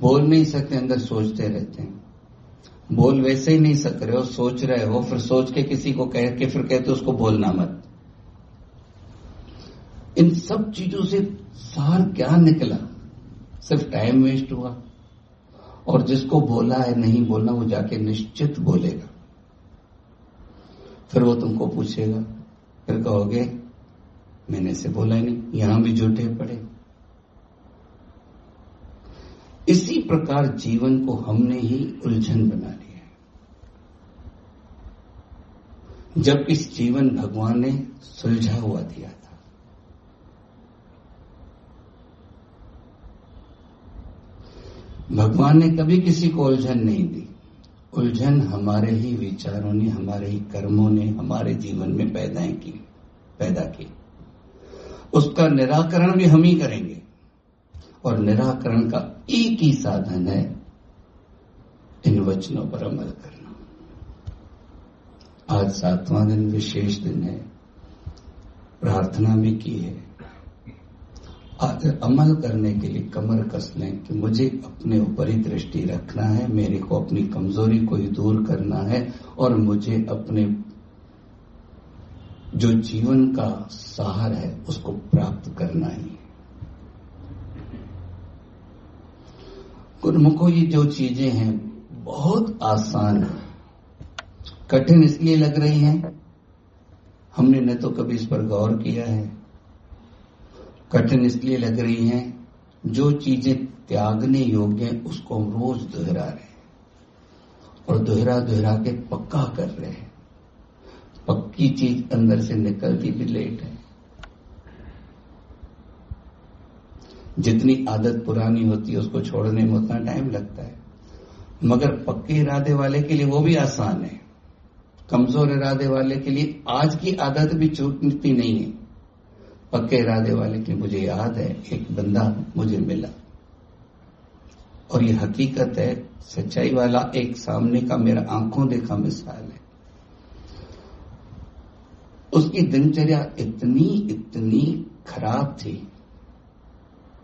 बोल 0.00 0.22
नहीं 0.22 0.44
सकते, 0.44 0.76
अंदर 0.76 0.98
सोचते 0.98 1.48
रहते 1.48 1.82
हैं। 1.82 2.04
बोल 2.92 3.20
वैसे 3.20 3.52
ही 3.52 3.58
नहीं 3.58 3.74
सक 3.74 3.98
रहे 4.02 4.16
हो, 4.16 4.24
सोच 4.24 4.64
रहे 4.64 4.84
हो, 4.84 5.02
फिर 5.02 5.18
सोच 5.18 5.52
के 5.52 5.62
किसी 5.62 5.92
को 5.92 6.06
कह 6.06 6.30
के 6.30 6.46
फिर 6.46 6.62
कहते 6.62 6.90
उसको 6.90 7.12
बोलना 7.12 7.52
मत। 7.52 7.83
इन 10.18 10.34
सब 10.34 10.72
चीज़ों 10.72 11.04
से 11.04 11.38
सार 11.54 12.12
क्या 12.12 12.36
निकला? 12.36 12.76
सिर्फ़ 13.60 13.90
टाइम 13.90 14.24
वेस्ट 14.24 14.52
हुआ। 14.52 14.82
और 15.88 16.02
जिसको 16.02 16.40
बोला 16.40 16.76
है, 16.76 16.94
नहीं 16.94 17.26
बोलना, 17.26 17.52
वो 17.52 17.64
जाके 17.64 17.96
निश्चित 17.96 18.60
बोलेगा। 18.60 19.06
फिर 21.08 21.22
वो 21.22 21.34
तुमको 21.34 21.66
पूछेगा। 21.66 22.22
फिर 22.86 23.02
कहोगे, 23.02 23.58
मैंने 24.50 24.74
से 24.74 24.88
बोला 24.88 25.16
ही 25.16 25.22
नहीं, 25.22 25.42
यहाँ 25.54 25.82
भी 25.82 25.96
झूठे 25.96 26.34
पड़े। 26.34 26.66
इसी 29.68 30.02
प्रकार 30.02 30.46
जीवन 30.46 31.06
को 31.06 31.14
हमने 31.14 31.60
ही 31.60 32.00
उलझन 32.06 32.48
बना 32.48 32.68
लिया 32.68 32.68
है। 32.68 33.12
जब 36.18 36.36
इस 36.48 36.76
जीवन 36.76 37.10
भगवान 37.10 37.58
ने 37.58 37.88
सुलझा 38.02 38.56
हुआ 38.56 38.80
दिया 38.80 39.08
था 39.08 39.24
भगवान 45.12 45.58
ने 45.58 45.70
कभी 45.70 46.00
किसी 46.00 46.28
को 46.28 46.46
उलझन 46.46 46.78
नहीं 46.78 47.08
दी। 47.08 47.28
उलझन 47.96 48.40
हमारे 48.40 48.92
ही 48.92 49.16
विचारों 49.16 49.72
ने, 49.72 49.88
हमारे 49.88 50.28
ही 50.28 50.38
कर्मों 50.38 50.90
ने, 50.90 51.08
हमारे 51.08 51.54
जीवन 51.54 51.92
में 51.92 52.12
पैदा 52.12 52.46
की 52.46 52.84
पैदा 53.38 53.60
की। 53.60 53.92
उसका 55.14 55.48
निराकरण 55.48 56.16
भी 56.16 56.24
हम 56.24 56.42
ही 56.42 56.54
करेंगे। 56.54 57.02
और 58.04 58.18
निराकरण 58.18 58.80
का 58.80 59.24
एक 59.30 59.58
ही 59.60 59.72
साधन 59.72 60.28
है, 60.28 60.62
इन 62.06 62.20
वचनों 62.20 62.66
पर 62.66 62.86
अमल 62.86 63.04
करना। 63.04 63.56
आज 65.50 65.70
सातवां 65.70 66.28
दिन 66.28 66.50
विशेष 66.50 66.98
दिन 66.98 67.22
है। 67.22 67.52
प्रार्थना 68.80 69.36
भी 69.36 69.56
की 69.56 69.78
है। 69.78 70.13
अमल 71.60 72.34
करने 72.34 72.72
के 72.74 72.88
लिए 72.88 73.02
कमर 73.02 73.42
कस 73.48 73.72
लें 73.76 74.02
कि 74.02 74.14
मुझे 74.14 74.62
अपने 74.64 74.98
ऊपर 75.00 75.28
ही 75.28 75.36
दृष्टि 75.36 75.84
रखना 75.84 76.22
है, 76.22 76.52
मेरे 76.52 76.78
को 76.78 77.00
अपनी 77.00 77.22
कमज़ोरी 77.22 77.78
को 77.86 77.96
ही 77.96 78.08
दूर 78.08 78.44
करना 78.44 78.76
है 78.76 79.14
और 79.38 79.56
मुझे 79.56 80.06
अपने 80.10 80.44
जो 82.54 82.72
जीवन 82.72 83.26
का 83.26 83.68
सहार 83.70 84.32
है 84.32 84.64
उसको 84.68 84.92
प्राप्त 84.92 85.54
करना 85.58 85.86
ही। 85.86 86.18
गुरमुखो, 90.02 90.48
ये 90.48 90.66
जो 90.66 90.84
चीज़ें 90.84 91.30
हैं 91.30 91.82
बहुत 92.04 92.58
आसान 92.62 93.22
है। 93.22 93.42
कठिन 94.70 95.02
इसलिए 95.04 95.36
लग 95.36 95.58
रही 95.58 95.80
हैं, 95.80 96.20
हमने 97.36 97.60
न 97.60 97.74
तो 97.74 97.90
कभी 97.90 98.14
इस 98.14 98.26
पर 98.26 98.42
गौर 98.42 98.76
किया 98.76 99.06
है। 99.06 99.43
कठिन 100.94 101.24
इसलिए 101.24 101.56
लग 101.56 101.78
रही 101.78 102.08
हैं, 102.08 102.48
जो 102.86 103.12
चीज़ें 103.12 103.66
त्यागने 103.66 104.38
योग्य 104.38 104.84
हैं, 104.84 105.04
उसको 105.04 105.38
हम 105.38 105.52
रोज 105.52 105.82
दोहरा 105.82 106.22
रहे 106.22 106.30
हैं। 106.30 106.54
और 107.88 107.98
दोहरा 107.98 108.40
दोहरा 108.40 108.74
के 108.74 108.92
पक्का 108.92 109.42
कर 109.56 109.68
रहे 109.68 109.90
हैं। 109.90 110.12
पक्की 111.28 111.68
चीज़ 111.68 112.14
अंदर 112.14 112.40
से 112.40 112.54
निकलती 112.54 113.10
भी 113.10 113.24
लेट 113.24 113.62
है। 113.62 113.78
जितनी 117.38 117.86
आदत 117.88 118.22
पुरानी 118.26 118.66
होती 118.68 118.92
है, 118.92 118.98
उसको 118.98 119.20
छोड़ने 119.20 119.64
में 119.64 119.74
उतना 119.74 119.98
टाइम 119.98 120.30
लगता 120.30 120.62
है। 120.62 120.76
मगर 121.64 121.90
पक्के 121.90 122.34
इरादे 122.34 122.74
वाले 122.74 123.02
के 123.02 123.14
लिए 123.14 123.26
वो 123.26 123.40
भी 123.40 123.56
आसान 123.56 124.02
है। 124.02 124.20
कमज़ोर 125.10 125.50
इरादे 125.50 125.86
वाले 125.86 126.16
के 126.16 126.30
लिए 126.30 126.62
आज 126.68 126.96
की 126.96 127.16
आदत 127.16 127.54
भी 127.54 127.68
छूटती 127.68 128.32
नहीं 128.32 128.64
है। 128.64 128.83
पक्के 129.74 129.96
इरादे 129.96 130.32
वाले 130.32 130.60
की 130.60 130.74
मुझे 130.74 130.98
याद 130.98 131.38
है, 131.38 131.62
एक 131.72 131.96
बंदा 131.96 132.44
मुझे 132.56 132.78
मिला। 132.78 133.08
और 134.90 135.02
ये 135.02 135.12
हकीकत 135.12 135.78
है, 135.78 136.08
सच्चाई 136.20 136.70
वाला 136.70 137.12
एक 137.16 137.36
सामने 137.36 137.80
का 137.80 137.96
मेरा 137.96 138.26
आँखों 138.28 138.68
देखा 138.68 138.96
मिसाल 138.96 139.42
है। 139.42 139.60
उसकी 142.32 142.62
दिनचर्या 142.62 143.32
इतनी 143.38 144.08
इतनी 144.10 144.86
खराब 145.06 145.56
थी। 145.60 145.88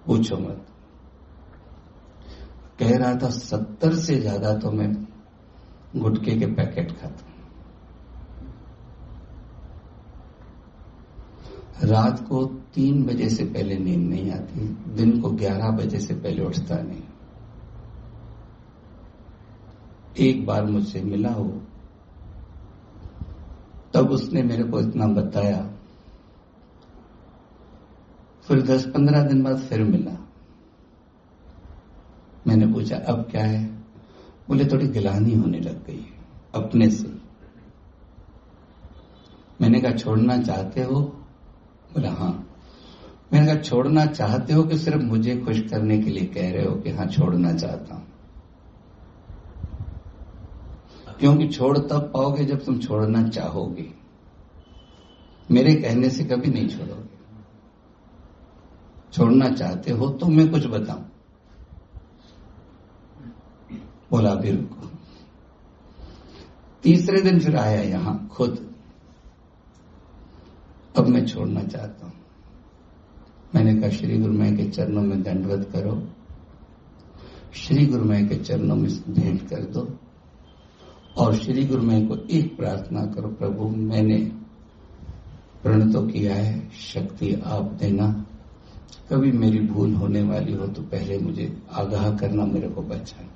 पूछो 0.07 0.37
मत। 0.37 0.67
कह 2.79 2.97
रहा 2.97 3.15
था, 3.15 3.31
सत्तर 3.31 3.95
से 3.95 4.21
ज़्यादा 4.21 4.55
तो 4.55 4.71
मैं 4.71 5.07
गुटके 5.97 6.39
के 6.39 6.47
पैकेट 6.47 6.93
खाता 6.93 7.30
रात 11.85 12.29
को 12.29 12.45
तीन 12.45 13.05
बजे 13.05 13.29
से 13.29 13.45
पहले 13.45 13.79
नींद 13.79 14.11
नहीं 14.11 14.31
आती, 14.33 14.61
दिन 14.95 15.21
को 15.21 15.31
ग्यारह 15.31 15.71
बजे 15.71 16.01
से 16.01 16.15
पहले 16.15 16.45
उठता 16.45 16.77
नहीं। 16.77 17.03
एक 20.19 20.47
बार 20.47 20.65
मुझसे 20.65 21.01
मिला 21.01 21.31
हो, 21.31 21.63
तब 23.95 24.11
उसने 24.11 24.43
मेरे 24.43 24.65
को 24.65 24.81
इतना 24.81 25.07
बताया। 25.07 25.71
फिर 28.43 28.63
दस 28.63 28.87
पंद्रह 28.87 29.23
दिन 29.23 29.43
बाद 29.43 29.59
फिर 29.59 29.83
मिला। 29.85 30.17
मैंने 32.47 32.67
पूछा, 32.67 32.97
अब 32.97 33.29
क्या 33.31 33.45
है? 33.45 33.65
बोले, 34.49 34.65
थोड़ी 34.65 34.89
गिलानी 34.89 35.35
होने 35.35 35.61
लग 35.61 35.87
गई 35.87 36.07
अपने 36.55 36.91
से। 36.91 37.09
मैंने 39.61 39.81
कहा, 39.81 39.93
छोड़ना 39.93 40.39
चाहते 40.39 40.83
हो 40.83 41.20
बोला 41.95 42.11
हाँ। 42.11 42.47
मैंने 43.33 43.47
कहा, 43.47 43.57
छोड़ना 43.57 44.07
चाहते 44.07 44.53
हो 44.53 44.63
कि 44.63 44.79
सिर्फ़ 44.79 45.03
मुझे 45.03 45.37
खुश 45.37 45.61
करने 45.61 45.99
के 45.99 46.11
लिए 46.11 46.27
कह 46.27 46.53
रहे 46.53 46.65
हो 46.65 46.75
कि 46.75 46.91
हाँ 46.91 47.07
छोड़ना 47.07 47.53
चाहता 47.53 47.95
हूँ? 47.95 48.07
क्योंकि 51.21 51.49
छोड़ 51.49 51.79
तब 51.79 52.11
पाओगे 52.15 52.45
जब 52.45 52.65
तुम 52.65 52.79
छोड़ना 52.79 53.29
चाहोगे। 53.29 53.93
मेरे 55.51 55.75
कहने 55.75 56.11
से 56.11 56.25
कभी 56.25 56.51
नहीं 56.51 56.69
छोड़ोगे। 56.69 57.19
छोड़ना 59.13 59.51
चाहते 59.51 59.91
हो 59.91 60.09
तो 60.11 60.27
मैं 60.27 60.51
कुछ 60.51 60.67
बताऊँ। 60.67 61.11
बोला 64.11 64.33
रुको। 64.33 64.91
तीसरे 66.83 67.21
दिन 67.21 67.41
फिर 67.41 67.57
आया 67.57 67.83
यहाँ 67.83 68.29
खुद। 68.33 68.70
अब 70.97 71.07
मैं 71.07 71.27
छोड़ना 71.27 71.63
चाहता 71.63 72.07
हूँ। 72.07 72.15
मैंने 73.55 73.81
कहा, 73.81 73.91
श्री 73.91 74.19
गुरु 74.19 74.33
मैं 74.33 74.57
के 74.57 74.71
चरणों 74.71 75.03
में 75.03 75.23
दंडवत 75.23 75.71
करो। 75.73 76.09
श्री 77.55 77.87
गुरुमय 77.87 78.25
के 78.25 78.37
चरणों 78.37 78.77
में 78.77 78.91
भेंट 78.91 79.49
कर 79.49 79.65
दो। 79.65 79.99
और 81.17 81.35
श्री 81.37 81.65
गुरुमय 81.65 82.07
को 82.07 82.17
एक 82.31 82.57
प्रार्थना 82.57 83.01
करो, 83.01 83.29
प्रभु, 83.29 83.69
मैंने 83.69 84.19
प्रण 85.63 85.93
तो 85.93 86.07
किया 86.07 86.35
है 86.35 86.71
शक्ति 86.71 87.35
आप 87.35 87.65
देना। 87.65 88.27
कभी 89.11 89.33
मेरी 89.33 89.61
भूल 89.61 89.95
होने 89.95 90.23
वाली 90.23 90.53
हो 90.53 90.67
तो 90.67 90.83
पहले 90.83 91.19
मुझे 91.19 91.63
आगाह 91.73 92.17
करना, 92.17 92.45
मेरे 92.45 92.69
को 92.69 92.83
बचा 92.83 93.29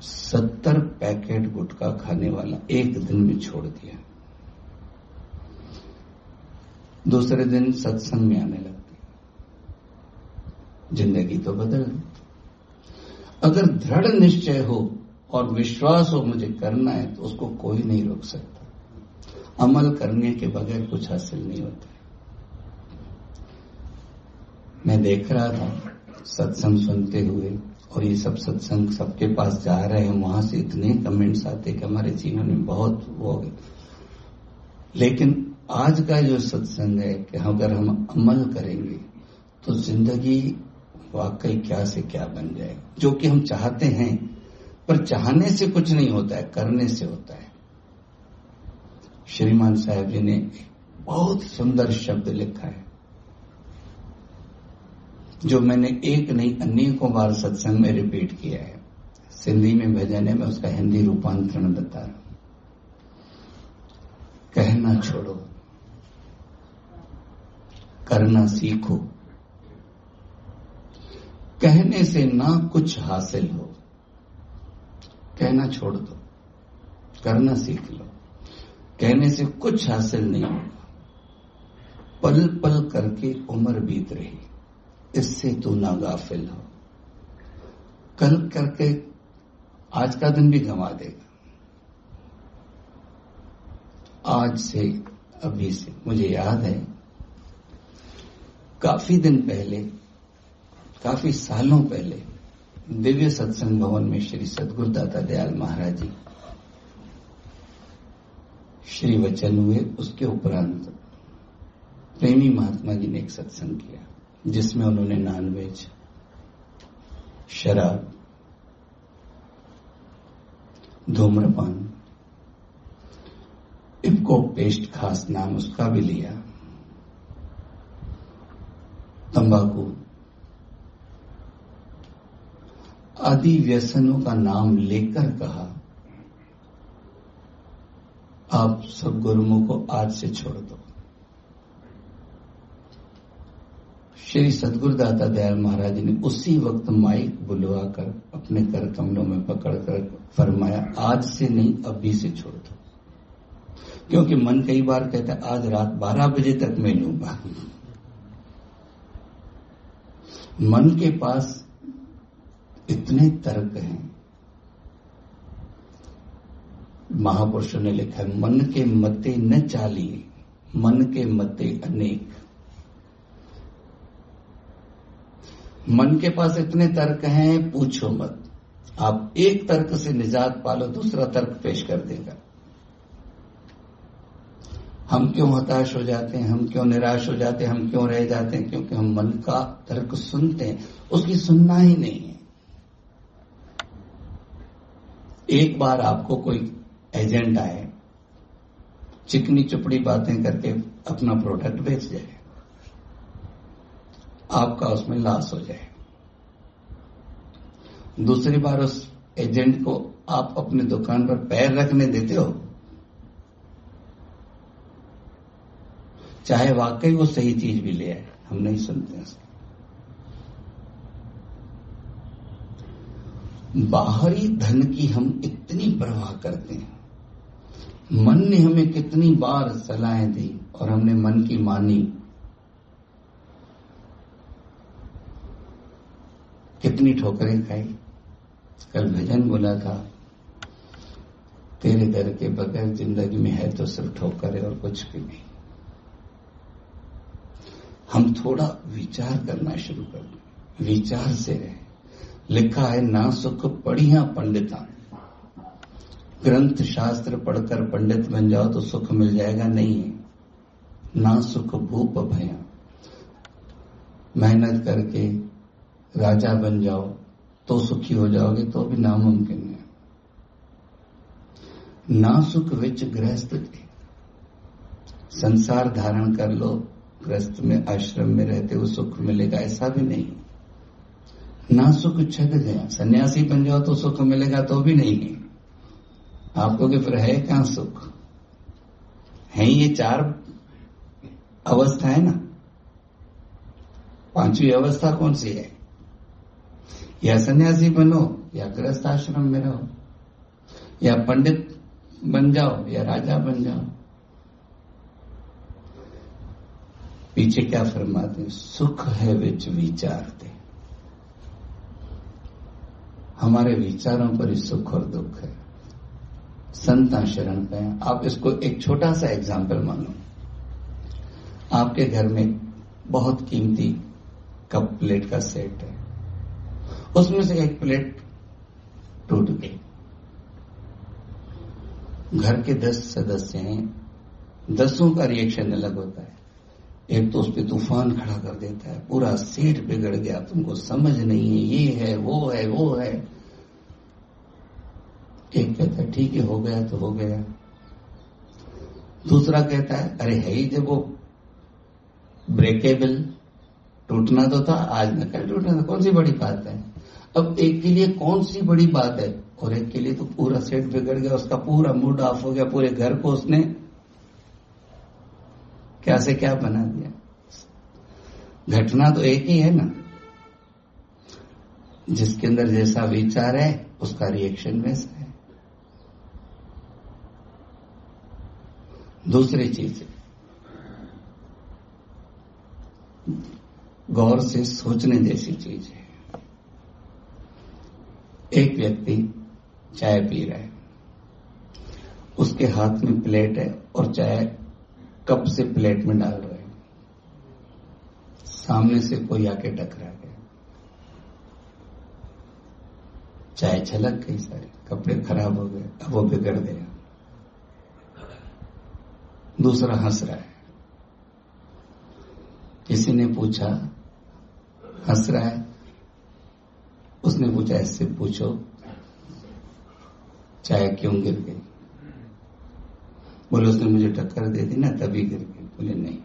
सत्तर 0.00 0.78
पैकेट 0.80 1.52
गुटखा 1.52 1.90
खाने 1.90 2.30
वाला 2.30 2.56
एक 2.70 3.06
दिन 3.06 3.20
में 3.20 3.38
छोड़ 3.38 3.66
दिया। 3.66 3.98
दूसरे 7.08 7.44
दिन 7.44 7.72
सत्संग 7.72 8.20
में 8.20 8.40
आने 8.42 8.56
लगती 8.56 8.96
ज़िंदगी 10.96 11.38
तो 11.38 11.52
बदल 11.52 11.82
गई 11.82 12.02
अगर 13.42 13.66
दृढ़ 13.66 14.06
निश्चय 14.12 14.58
हो 14.58 14.78
और 15.30 15.52
विश्वास 15.54 16.10
हो 16.12 16.22
मुझे 16.22 16.46
करना 16.60 16.90
है 16.90 17.14
तो 17.14 17.22
उसको 17.22 17.46
कोई 17.46 17.82
नहीं 17.82 18.04
रोक 18.04 18.24
सकता। 18.24 19.64
अमल 19.64 19.90
करने 19.94 20.32
के 20.32 20.46
बगैर 20.46 20.86
कुछ 20.86 21.10
हासिल 21.10 21.46
नहीं 21.48 21.62
होता 21.62 21.94
मैं 24.86 25.02
देख 25.02 25.30
रहा 25.32 25.48
था, 25.48 25.68
सत्संग 26.26 26.78
सुनते 26.78 27.20
हुए, 27.20 27.50
और 27.92 28.04
ये 28.04 28.16
सब 28.16 28.36
सत्संग 28.36 28.90
सबके 28.90 29.26
पास 29.34 29.62
जा 29.64 29.78
रहे 29.86 30.04
हैं, 30.04 30.12
वहाँ 30.22 30.42
से 30.42 30.56
इतने 30.56 30.90
कमेंट्स 31.04 31.46
आते 31.46 31.72
कि 31.72 31.84
हमारे 31.84 32.10
जीवन 32.10 32.46
में 32.46 32.64
बहुत 32.66 33.06
वो 33.08 33.32
हो 33.32 33.38
गए। 33.40 33.52
लेकिन 34.96 35.45
आज 35.70 36.00
का 36.00 36.20
जो 36.20 36.38
सत्संग 36.38 37.00
है 37.00 37.12
कि 37.14 37.38
अगर 37.38 37.72
हम 37.72 38.06
अमल 38.10 38.44
करेंगे 38.54 38.96
तो 39.66 39.74
ज़िंदगी 39.74 40.40
वाकई 41.14 41.56
क्या 41.58 41.84
से 41.84 42.02
क्या 42.02 42.26
बन 42.26 42.54
जाएगा 42.54 42.94
जो 42.98 43.10
कि 43.12 43.28
हम 43.28 43.40
चाहते 43.42 43.86
हैं, 43.86 44.16
पर 44.88 45.04
चाहने 45.06 45.50
से 45.50 45.66
कुछ 45.68 45.90
नहीं 45.92 46.08
होता 46.10 46.36
है, 46.36 46.42
करने 46.54 46.88
से 46.88 47.04
होता 47.04 47.34
है। 47.34 47.52
श्रीमान 49.28 49.74
साहब 49.76 50.10
जी 50.10 50.20
ने 50.20 50.36
बहुत 51.00 51.42
सुंदर 51.42 51.90
शब्द 51.92 52.28
लिखा 52.28 52.66
है, 52.66 52.84
जो 55.46 55.60
मैंने 55.60 55.88
एक 56.04 56.30
नहीं, 56.30 56.58
अनेकों 56.58 57.12
बार 57.12 57.32
सत्संग 57.32 57.80
में 57.80 57.90
रिपीट 57.92 58.32
किया 58.32 58.60
है। 58.60 58.80
सिंधी 59.34 59.74
में 59.74 59.94
भजन 59.94 60.28
है, 60.28 60.34
मैं 60.34 60.46
उसका 60.46 60.68
हिंदी 60.68 61.04
रूपांतरण 61.04 61.74
बता 61.74 61.98
रहा 61.98 62.06
हूँ। 62.06 62.24
कहना 64.54 64.94
छोड़ो। 65.00 65.42
करना 68.08 68.46
सीखो। 68.46 68.96
कहने 71.62 72.04
से 72.04 72.24
ना 72.24 72.68
कुछ 72.68 72.98
हासिल 72.98 73.50
हो। 73.50 73.74
कहना 75.38 75.68
छोड़ 75.68 75.96
दो। 75.96 76.16
करना 77.24 77.54
सीख 77.54 77.90
लो। 77.90 78.04
कहने 79.00 79.30
से 79.30 79.46
कुछ 79.46 79.90
हासिल 79.90 80.30
नहीं 80.30 80.44
होगा। 80.44 80.88
पल 82.22 82.48
पल 82.48 82.90
करके 82.90 83.44
उम्र 83.46 83.80
बीत 83.80 84.12
रही। 84.12 84.38
इससे 85.16 85.54
तू 85.54 85.74
ना 85.74 85.92
गाफिल 85.92 86.48
हो। 86.48 86.62
कल 88.18 88.48
करके 88.48 89.02
आज 89.94 90.14
का 90.14 90.28
दिन 90.28 90.50
भी 90.50 90.60
गंवा 90.60 90.90
देगा। 90.90 91.26
आज 94.32 94.58
से 94.58 95.04
अभी 95.44 95.72
से। 95.72 95.96
मुझे 96.06 96.28
याद 96.28 96.62
है 96.62 96.95
काफ़ी 98.82 99.16
दिन 99.16 99.40
पहले, 99.42 99.82
काफ़ी 101.02 101.32
सालों 101.32 101.82
पहले, 101.84 102.22
दिव्य 102.90 103.30
सत्संग 103.30 103.80
भवन 103.80 104.04
में 104.04 104.20
श्री 104.20 104.46
सदगुरुदाता 104.46 105.20
दयाल 105.20 105.54
महाराज 105.54 106.00
जी 106.02 106.10
श्री 108.86 109.16
वचन 109.18 109.58
हुए, 109.58 109.78
उसके 109.98 110.24
उपरांत 110.24 110.88
प्रेमी 112.18 112.48
महात्मा 112.48 112.92
जी 112.92 113.06
ने 113.06 113.18
एक 113.18 113.30
सत्संग 113.30 113.80
किया, 113.80 114.06
जिसमें 114.46 114.86
उन्होंने 114.86 115.16
नॉनवेज 115.16 115.86
शराब, 117.48 118.12
धूम्रपान 121.10 121.92
इपको 124.04 124.42
पेस्ट 124.42 124.90
खास 124.92 125.26
नाम 125.30 125.56
उसका 125.56 125.88
भी 125.88 126.00
लिया। 126.00 126.42
तंबाकू। 129.46 129.92
आदि 133.20 133.58
व्यसनों 133.58 134.20
का 134.20 134.34
नाम 134.34 134.76
लेकर 134.76 135.30
कहा, 135.30 135.82
आप 138.52 138.82
सब 138.82 139.20
गुरुओं 139.20 139.66
को 139.66 139.86
आज 139.90 140.12
से 140.12 140.28
छोड़ 140.28 140.56
दो। 140.56 140.78
श्री 144.26 144.50
सदगुरुदाता 144.52 145.26
दयाल 145.26 145.54
महाराज 145.54 145.98
ने 145.98 146.20
उसी 146.20 146.58
वक्त 146.58 146.90
माइक 146.90 147.46
बुलवाकर 147.46 148.22
अपने 148.34 148.62
कर 148.62 148.92
कमलों 148.92 149.24
में 149.24 149.46
पकड़कर 149.46 150.18
फरमाया, 150.36 150.92
आज 150.98 151.24
से 151.24 151.48
नहीं, 151.48 151.82
अभी 151.82 152.12
से 152.12 152.30
छोड़ 152.30 152.54
दो। 152.54 152.74
क्योंकि 154.10 154.34
मन 154.34 154.62
कई 154.62 154.82
बार 154.82 155.08
कहता 155.08 155.32
है, 155.32 155.40
आज 155.40 155.66
रात 155.66 155.88
12 155.88 156.26
बजे 156.26 156.52
तक 156.52 156.76
मैं 156.78 156.94
लूँगा। 156.94 157.38
मन 160.60 160.90
के 160.90 161.10
पास 161.10 161.66
इतने 162.90 163.30
तर्क 163.30 163.76
हैं। 163.76 164.16
महापुरुषों 167.12 167.80
ने 167.80 167.92
लिखा 167.92 168.22
है, 168.22 168.38
मन 168.38 168.60
के 168.60 168.84
मते 168.84 169.36
न 169.36 169.60
चाली, 169.60 170.24
मन 170.76 171.02
के 171.02 171.24
मते 171.24 171.80
अनेक। 171.84 172.28
मन 175.88 176.18
के 176.18 176.28
पास 176.28 176.58
इतने 176.58 176.88
तर्क 176.88 177.24
हैं, 177.24 177.70
पूछो 177.70 178.08
मत। 178.08 178.42
आप 179.00 179.34
एक 179.36 179.68
तर्क 179.68 179.94
से 179.94 180.12
निजात 180.12 180.62
पालो, 180.64 180.86
दूसरा 180.86 181.24
तर्क 181.24 181.60
पेश 181.62 181.82
कर 181.82 182.00
देगा। 182.00 182.34
हम 185.10 185.30
क्यों 185.32 185.50
हताश 185.52 185.94
हो 185.96 186.02
जाते 186.02 186.38
हैं? 186.38 186.48
हम 186.48 186.66
क्यों 186.68 186.84
निराश 186.84 187.28
हो 187.28 187.34
जाते 187.34 187.64
हैं? 187.64 187.70
हम 187.70 187.90
क्यों 187.90 188.08
रह 188.08 188.24
जाते 188.26 188.56
हैं? 188.56 188.68
क्योंकि 188.70 188.94
हम 188.94 189.12
मन 189.14 189.28
का 189.46 189.60
तर्क 189.88 190.14
सुनते 190.14 190.64
हैं। 190.64 190.84
उसकी 191.12 191.36
सुनना 191.36 191.78
ही 191.78 191.96
नहीं 191.96 192.20
है। 192.20 192.34
एक 195.50 195.78
बार 195.78 196.00
आपको 196.00 196.36
कोई 196.36 196.58
एजेंट 197.14 197.58
आए, 197.58 197.88
चिकनी 199.28 199.62
चुपड़ी 199.62 199.98
बातें 199.98 200.42
करके 200.42 200.70
अपना 201.10 201.34
प्रोडक्ट 201.34 201.80
बेच 201.80 202.04
जाए, 202.04 202.28
आपका 204.52 204.86
उसमें 204.86 205.18
लॉस 205.18 205.52
हो 205.52 205.58
जाए। 205.60 205.88
दूसरी 208.20 208.58
बार 208.58 208.80
उस 208.80 209.12
एजेंट 209.38 209.82
को 209.84 209.94
आप 210.28 210.54
अपनी 210.58 210.82
दुकान 210.82 211.26
पर 211.28 211.36
पैर 211.46 211.74
रखने 211.74 212.06
देते 212.06 212.34
हो 212.34 212.44
चाहे 216.46 216.72
वाकई 216.72 217.14
वो 217.14 217.26
सही 217.26 217.52
चीज़ 217.54 217.80
भी 217.82 217.92
ले 217.92 218.10
आए, 218.12 218.26
हम 218.48 218.56
नहीं 218.56 218.76
सुनते 218.76 219.20
उसको। 219.22 219.44
बाहरी 223.86 224.48
धन 224.48 224.82
की 224.92 225.06
हम 225.06 225.40
इतनी 225.44 225.90
परवाह 225.92 226.32
करते 226.32 226.74
हैं। 226.74 226.94
मन 228.12 228.38
ने 228.48 228.56
हमें 228.56 228.92
कितनी 228.92 229.30
बार 229.34 229.68
सलाहें 229.78 230.32
दी 230.32 230.60
और 230.74 230.90
हमने 230.90 231.14
मन 231.14 231.42
की 231.42 231.56
मानी। 231.58 232.00
कितनी 236.82 237.14
ठोकरें 237.14 237.66
खाई। 237.68 237.82
कल 238.92 239.10
भजन 239.10 239.42
बोला 239.42 239.74
था, 239.78 239.94
तेरे 241.82 242.06
घर 242.06 242.32
के 242.32 242.48
बगैर 242.48 242.94
ज़िंदगी 242.94 243.36
में 243.36 243.50
है 243.50 243.70
तो 243.72 243.86
सिर्फ़ 243.86 244.14
ठोकर 244.14 244.64
और 244.66 244.74
कुछ 244.74 245.04
भी 245.12 245.18
नहीं। 245.18 245.40
हम 248.12 248.32
थोड़ा 248.34 248.64
विचार 248.86 249.36
करना 249.46 249.76
शुरू 249.76 250.02
कर 250.02 250.18
दें। 250.18 250.86
विचार 250.86 251.32
से 251.34 251.54
रहे। 251.54 251.74
लिखा 252.50 252.82
है, 252.82 253.00
ना 253.00 253.30
सुख 253.30 253.64
पढ़िया 253.82 254.22
पंडिता 254.36 254.86
ग्रंथ 256.44 256.82
शास्त्र 256.84 257.36
पढ़कर 257.36 257.82
पंडित 257.82 258.28
बन 258.30 258.48
जाओ 258.48 258.68
तो 258.68 258.80
सुख 258.80 259.10
मिल 259.12 259.36
जाएगा, 259.36 259.64
नहीं 259.64 260.02
है। 260.02 260.12
ना 261.16 261.40
सुख, 261.40 261.74
भूप 261.74 262.18
भया। 262.18 262.56
मेहनत 264.36 264.84
करके 264.84 265.28
राजा 266.14 266.54
बन 266.54 266.80
जाओ 266.80 267.02
तो 267.68 267.78
सुखी 267.80 268.14
हो 268.14 268.28
जाओगे 268.28 268.64
तो 268.64 268.82
भी 268.82 268.96
नामुमकिन 268.96 269.62
है। 269.62 269.84
ना 272.10 272.40
सुख 272.42 272.72
विच 272.74 273.04
गृहस्थ 273.04 273.54
संसार 275.32 275.92
धारण 275.92 276.34
कर 276.34 276.50
लो 276.50 276.68
गृहस्थ 277.26 277.60
में, 277.60 277.86
आश्रम 277.86 278.28
में 278.28 278.44
रहते 278.44 278.74
हुए 278.74 278.86
सुख 278.86 279.20
मिलेगा, 279.20 279.58
ऐसा 279.58 279.88
भी 279.88 280.00
नहीं। 280.00 280.32
ना 281.72 281.92
सुख 281.92 282.30
छक 282.30 282.44
गया। 282.44 282.88
सन्यासी 282.88 283.42
बन 283.42 283.64
जाओ 283.64 283.80
तो 283.80 283.94
सुख 283.94 284.20
मिलेगा 284.20 284.62
तो 284.62 284.80
भी 284.80 284.94
नहीं 284.94 285.20
है। 285.20 285.36
आपको 286.56 286.88
कि 286.88 286.98
फिर 286.98 287.16
है 287.16 287.40
क्या 287.40 287.62
सुख? 287.62 288.12
है 289.54 289.70
ये 289.70 289.88
चार 289.88 290.42
अवस्था 291.66 292.08
है 292.08 292.22
ना? 292.22 292.30
पांचवी 294.34 294.70
अवस्था 294.70 295.10
कौन 295.10 295.34
सी 295.34 295.50
है? 295.50 295.72
या 297.24 297.38
सन्यासी 297.38 297.90
बनो, 297.90 298.42
या 298.54 298.66
गृहस्थ 298.66 299.06
आश्रम 299.06 299.40
में 299.40 299.60
रहो, 299.60 299.88
या 301.02 301.14
पंडित 301.14 301.80
बन 302.24 302.52
जाओ, 302.52 302.86
या 302.86 303.02
राजा 303.02 303.38
बन 303.38 303.64
जाओ। 303.64 303.95
पीछे 307.36 307.62
क्या 307.62 307.82
फरमाते 307.84 308.42
हैं? 308.42 308.48
सुख 308.48 309.06
है 309.08 309.34
विच 309.34 309.68
विचार 309.68 310.32
दे 310.40 310.50
हमारे 313.40 313.74
विचारों 313.74 314.28
पर 314.28 314.50
ही 314.50 314.56
सुख 314.56 314.92
और 314.94 315.04
दुख 315.04 315.40
है। 315.40 315.50
संता 316.74 317.24
शरण 317.24 317.64
पे 317.64 317.78
आप 318.04 318.22
इसको 318.24 318.50
एक 318.60 318.80
छोटा 318.82 319.12
सा 319.12 319.28
एग्ज़ाम्पल 319.28 319.82
मानो। 319.82 320.14
आपके 321.72 322.04
घर 322.04 322.28
में 322.28 322.60
बहुत 323.08 323.48
कीमती 323.48 323.88
कप 324.72 324.96
प्लेट 325.00 325.28
का 325.30 325.38
सेट 325.40 325.82
है। 325.82 325.94
उसमें 327.16 327.42
से 327.42 327.58
एक 327.64 327.78
प्लेट 327.80 328.16
टूट 329.28 329.50
गई। 329.50 329.80
घर 332.34 332.62
के 332.62 332.74
दस 332.74 333.04
सदस्य 333.14 333.58
हैं। 333.58 333.82
दसों 334.70 335.10
का 335.10 335.24
रिएक्शन 335.24 335.72
अलग 335.72 335.96
होता 335.96 336.22
है। 336.22 336.34
एक 337.10 337.32
तो 337.32 337.40
उस 337.40 337.48
पर 337.48 337.68
तूफ़ान 337.68 338.10
खड़ा 338.12 338.38
कर 338.38 338.54
देता 338.54 338.90
है, 338.90 339.06
पूरा 339.06 339.36
सीट 339.36 339.86
बिगड़ 339.86 340.16
गया, 340.16 340.40
तुमको 340.40 340.74
समझ 340.74 341.20
नहीं 341.20 341.50
है, 341.50 341.66
ये 341.66 341.92
है, 341.92 342.16
वो 342.16 342.48
है 342.48 342.68
वो 342.68 342.94
है। 342.94 343.28
एक 345.56 345.78
कहता 345.78 346.02
है, 346.02 346.10
ठीक 346.10 346.34
है, 346.34 346.46
हो 346.46 346.58
गया 346.58 346.82
तो 346.82 346.96
हो 346.96 347.10
गया। 347.12 347.44
दूसरा 349.28 349.60
कहता 349.60 349.96
है, 349.96 350.18
अरे 350.18 350.34
है 350.34 350.52
ही 350.52 350.64
जब 350.64 350.86
वो 350.86 351.12
ब्रेकेबल 352.50 353.24
टूटना 354.08 354.46
तो 354.46 354.60
था, 354.60 354.74
आज 354.74 355.18
न 355.18 355.24
कल 355.24 355.48
टूटना 355.48 355.72
था, 355.72 355.82
कौन 355.82 356.02
सी 356.02 356.10
बड़ी 356.10 356.32
बात 356.32 356.66
है? 356.66 356.84
अब 357.36 357.56
एक 357.58 357.82
के 357.82 357.88
लिए 357.88 358.08
कौन 358.08 358.42
सी 358.42 358.62
बड़ी 358.62 358.86
बात 358.86 359.20
है? 359.20 359.44
और 359.62 359.72
एक 359.72 359.90
के 359.90 359.98
लिए 359.98 360.14
तो 360.14 360.24
पूरा 360.24 360.60
सेट 360.60 360.84
बिगड़ 360.84 361.18
गया, 361.18 361.32
उसका 361.32 361.56
पूरा 361.56 361.92
मूड 361.92 362.20
ऑफ़ 362.20 362.42
हो 362.42 362.52
गया, 362.52 362.64
पूरे 362.64 362.88
घर 362.88 363.14
को 363.14 363.28
उसने 363.28 363.76
क्या 366.06 366.18
से 366.18 366.34
क्या 366.34 366.54
बना 366.54 366.84
दिया? 366.84 367.10
घटना 368.78 369.10
तो 369.10 369.22
एक 369.22 369.46
ही 369.46 369.58
है 369.58 369.70
ना। 369.70 370.04
जिसके 372.10 372.46
अंदर 372.46 372.68
जैसा 372.68 373.04
विचार 373.04 373.56
है, 373.56 373.86
उसका 374.00 374.28
रिएक्शन 374.28 374.80
वैसा 374.80 375.16
है। 375.16 375.34
दूसरी 379.28 379.68
चीज़ 379.68 380.04
गौर 384.10 384.40
से 384.40 384.64
सोचने 384.64 385.16
जैसी 385.16 385.52
चीज़ 385.52 385.88
है। 385.88 386.08
एक 388.54 388.76
व्यक्ति 388.76 389.46
चाय 389.96 390.20
पी 390.20 390.44
रहा 390.44 390.58
है। 390.58 390.72
उसके 392.38 392.66
हाथ 392.66 392.98
में 392.98 393.20
प्लेट 393.20 393.58
है 393.58 393.82
और 393.96 394.14
चाय 394.14 394.58
कप 395.28 395.44
से 395.44 395.64
प्लेट 395.64 396.04
में 396.04 396.18
डाल 396.18 396.32
रहे 396.32 396.62
हैं? 396.62 396.84
सामने 398.44 399.00
से 399.00 399.16
कोई 399.16 399.46
आके 399.46 399.70
टकरा 399.70 400.06
गया। 400.06 400.26
चाय 403.56 403.80
छलक 403.80 404.26
गई 404.26 404.38
सारी, 404.38 404.66
कपड़े 404.88 405.20
खराब 405.20 405.58
हो 405.58 405.68
गए, 405.68 405.82
अब 405.82 406.08
वो 406.08 406.22
बिगड़ 406.22 406.58
गया। 406.58 406.86
दूसरा 409.60 409.96
हंस 409.96 410.22
रहा 410.22 410.36
है। 410.36 410.56
किसी 412.86 413.12
ने 413.12 413.26
पूछा, 413.26 413.88
हंस 415.08 415.30
रहा 415.30 415.48
है? 415.48 415.66
उसने 417.24 417.48
पूछा, 417.48 417.78
इससे 417.78 418.06
पूछो, 418.06 418.64
चाय 420.64 420.88
क्यों 420.88 421.22
गिर 421.22 421.40
गई? 421.40 421.55
बोले, 423.52 423.68
उसने 423.68 423.84
मुझे 423.84 424.08
टक्कर 424.08 424.48
दे 424.48 424.62
दी 424.62 424.76
ना, 424.76 424.90
तभी 424.90 425.22
गिर 425.22 425.38
गई 425.38 425.64
बोले, 425.64 425.94
नहीं। 425.94 426.18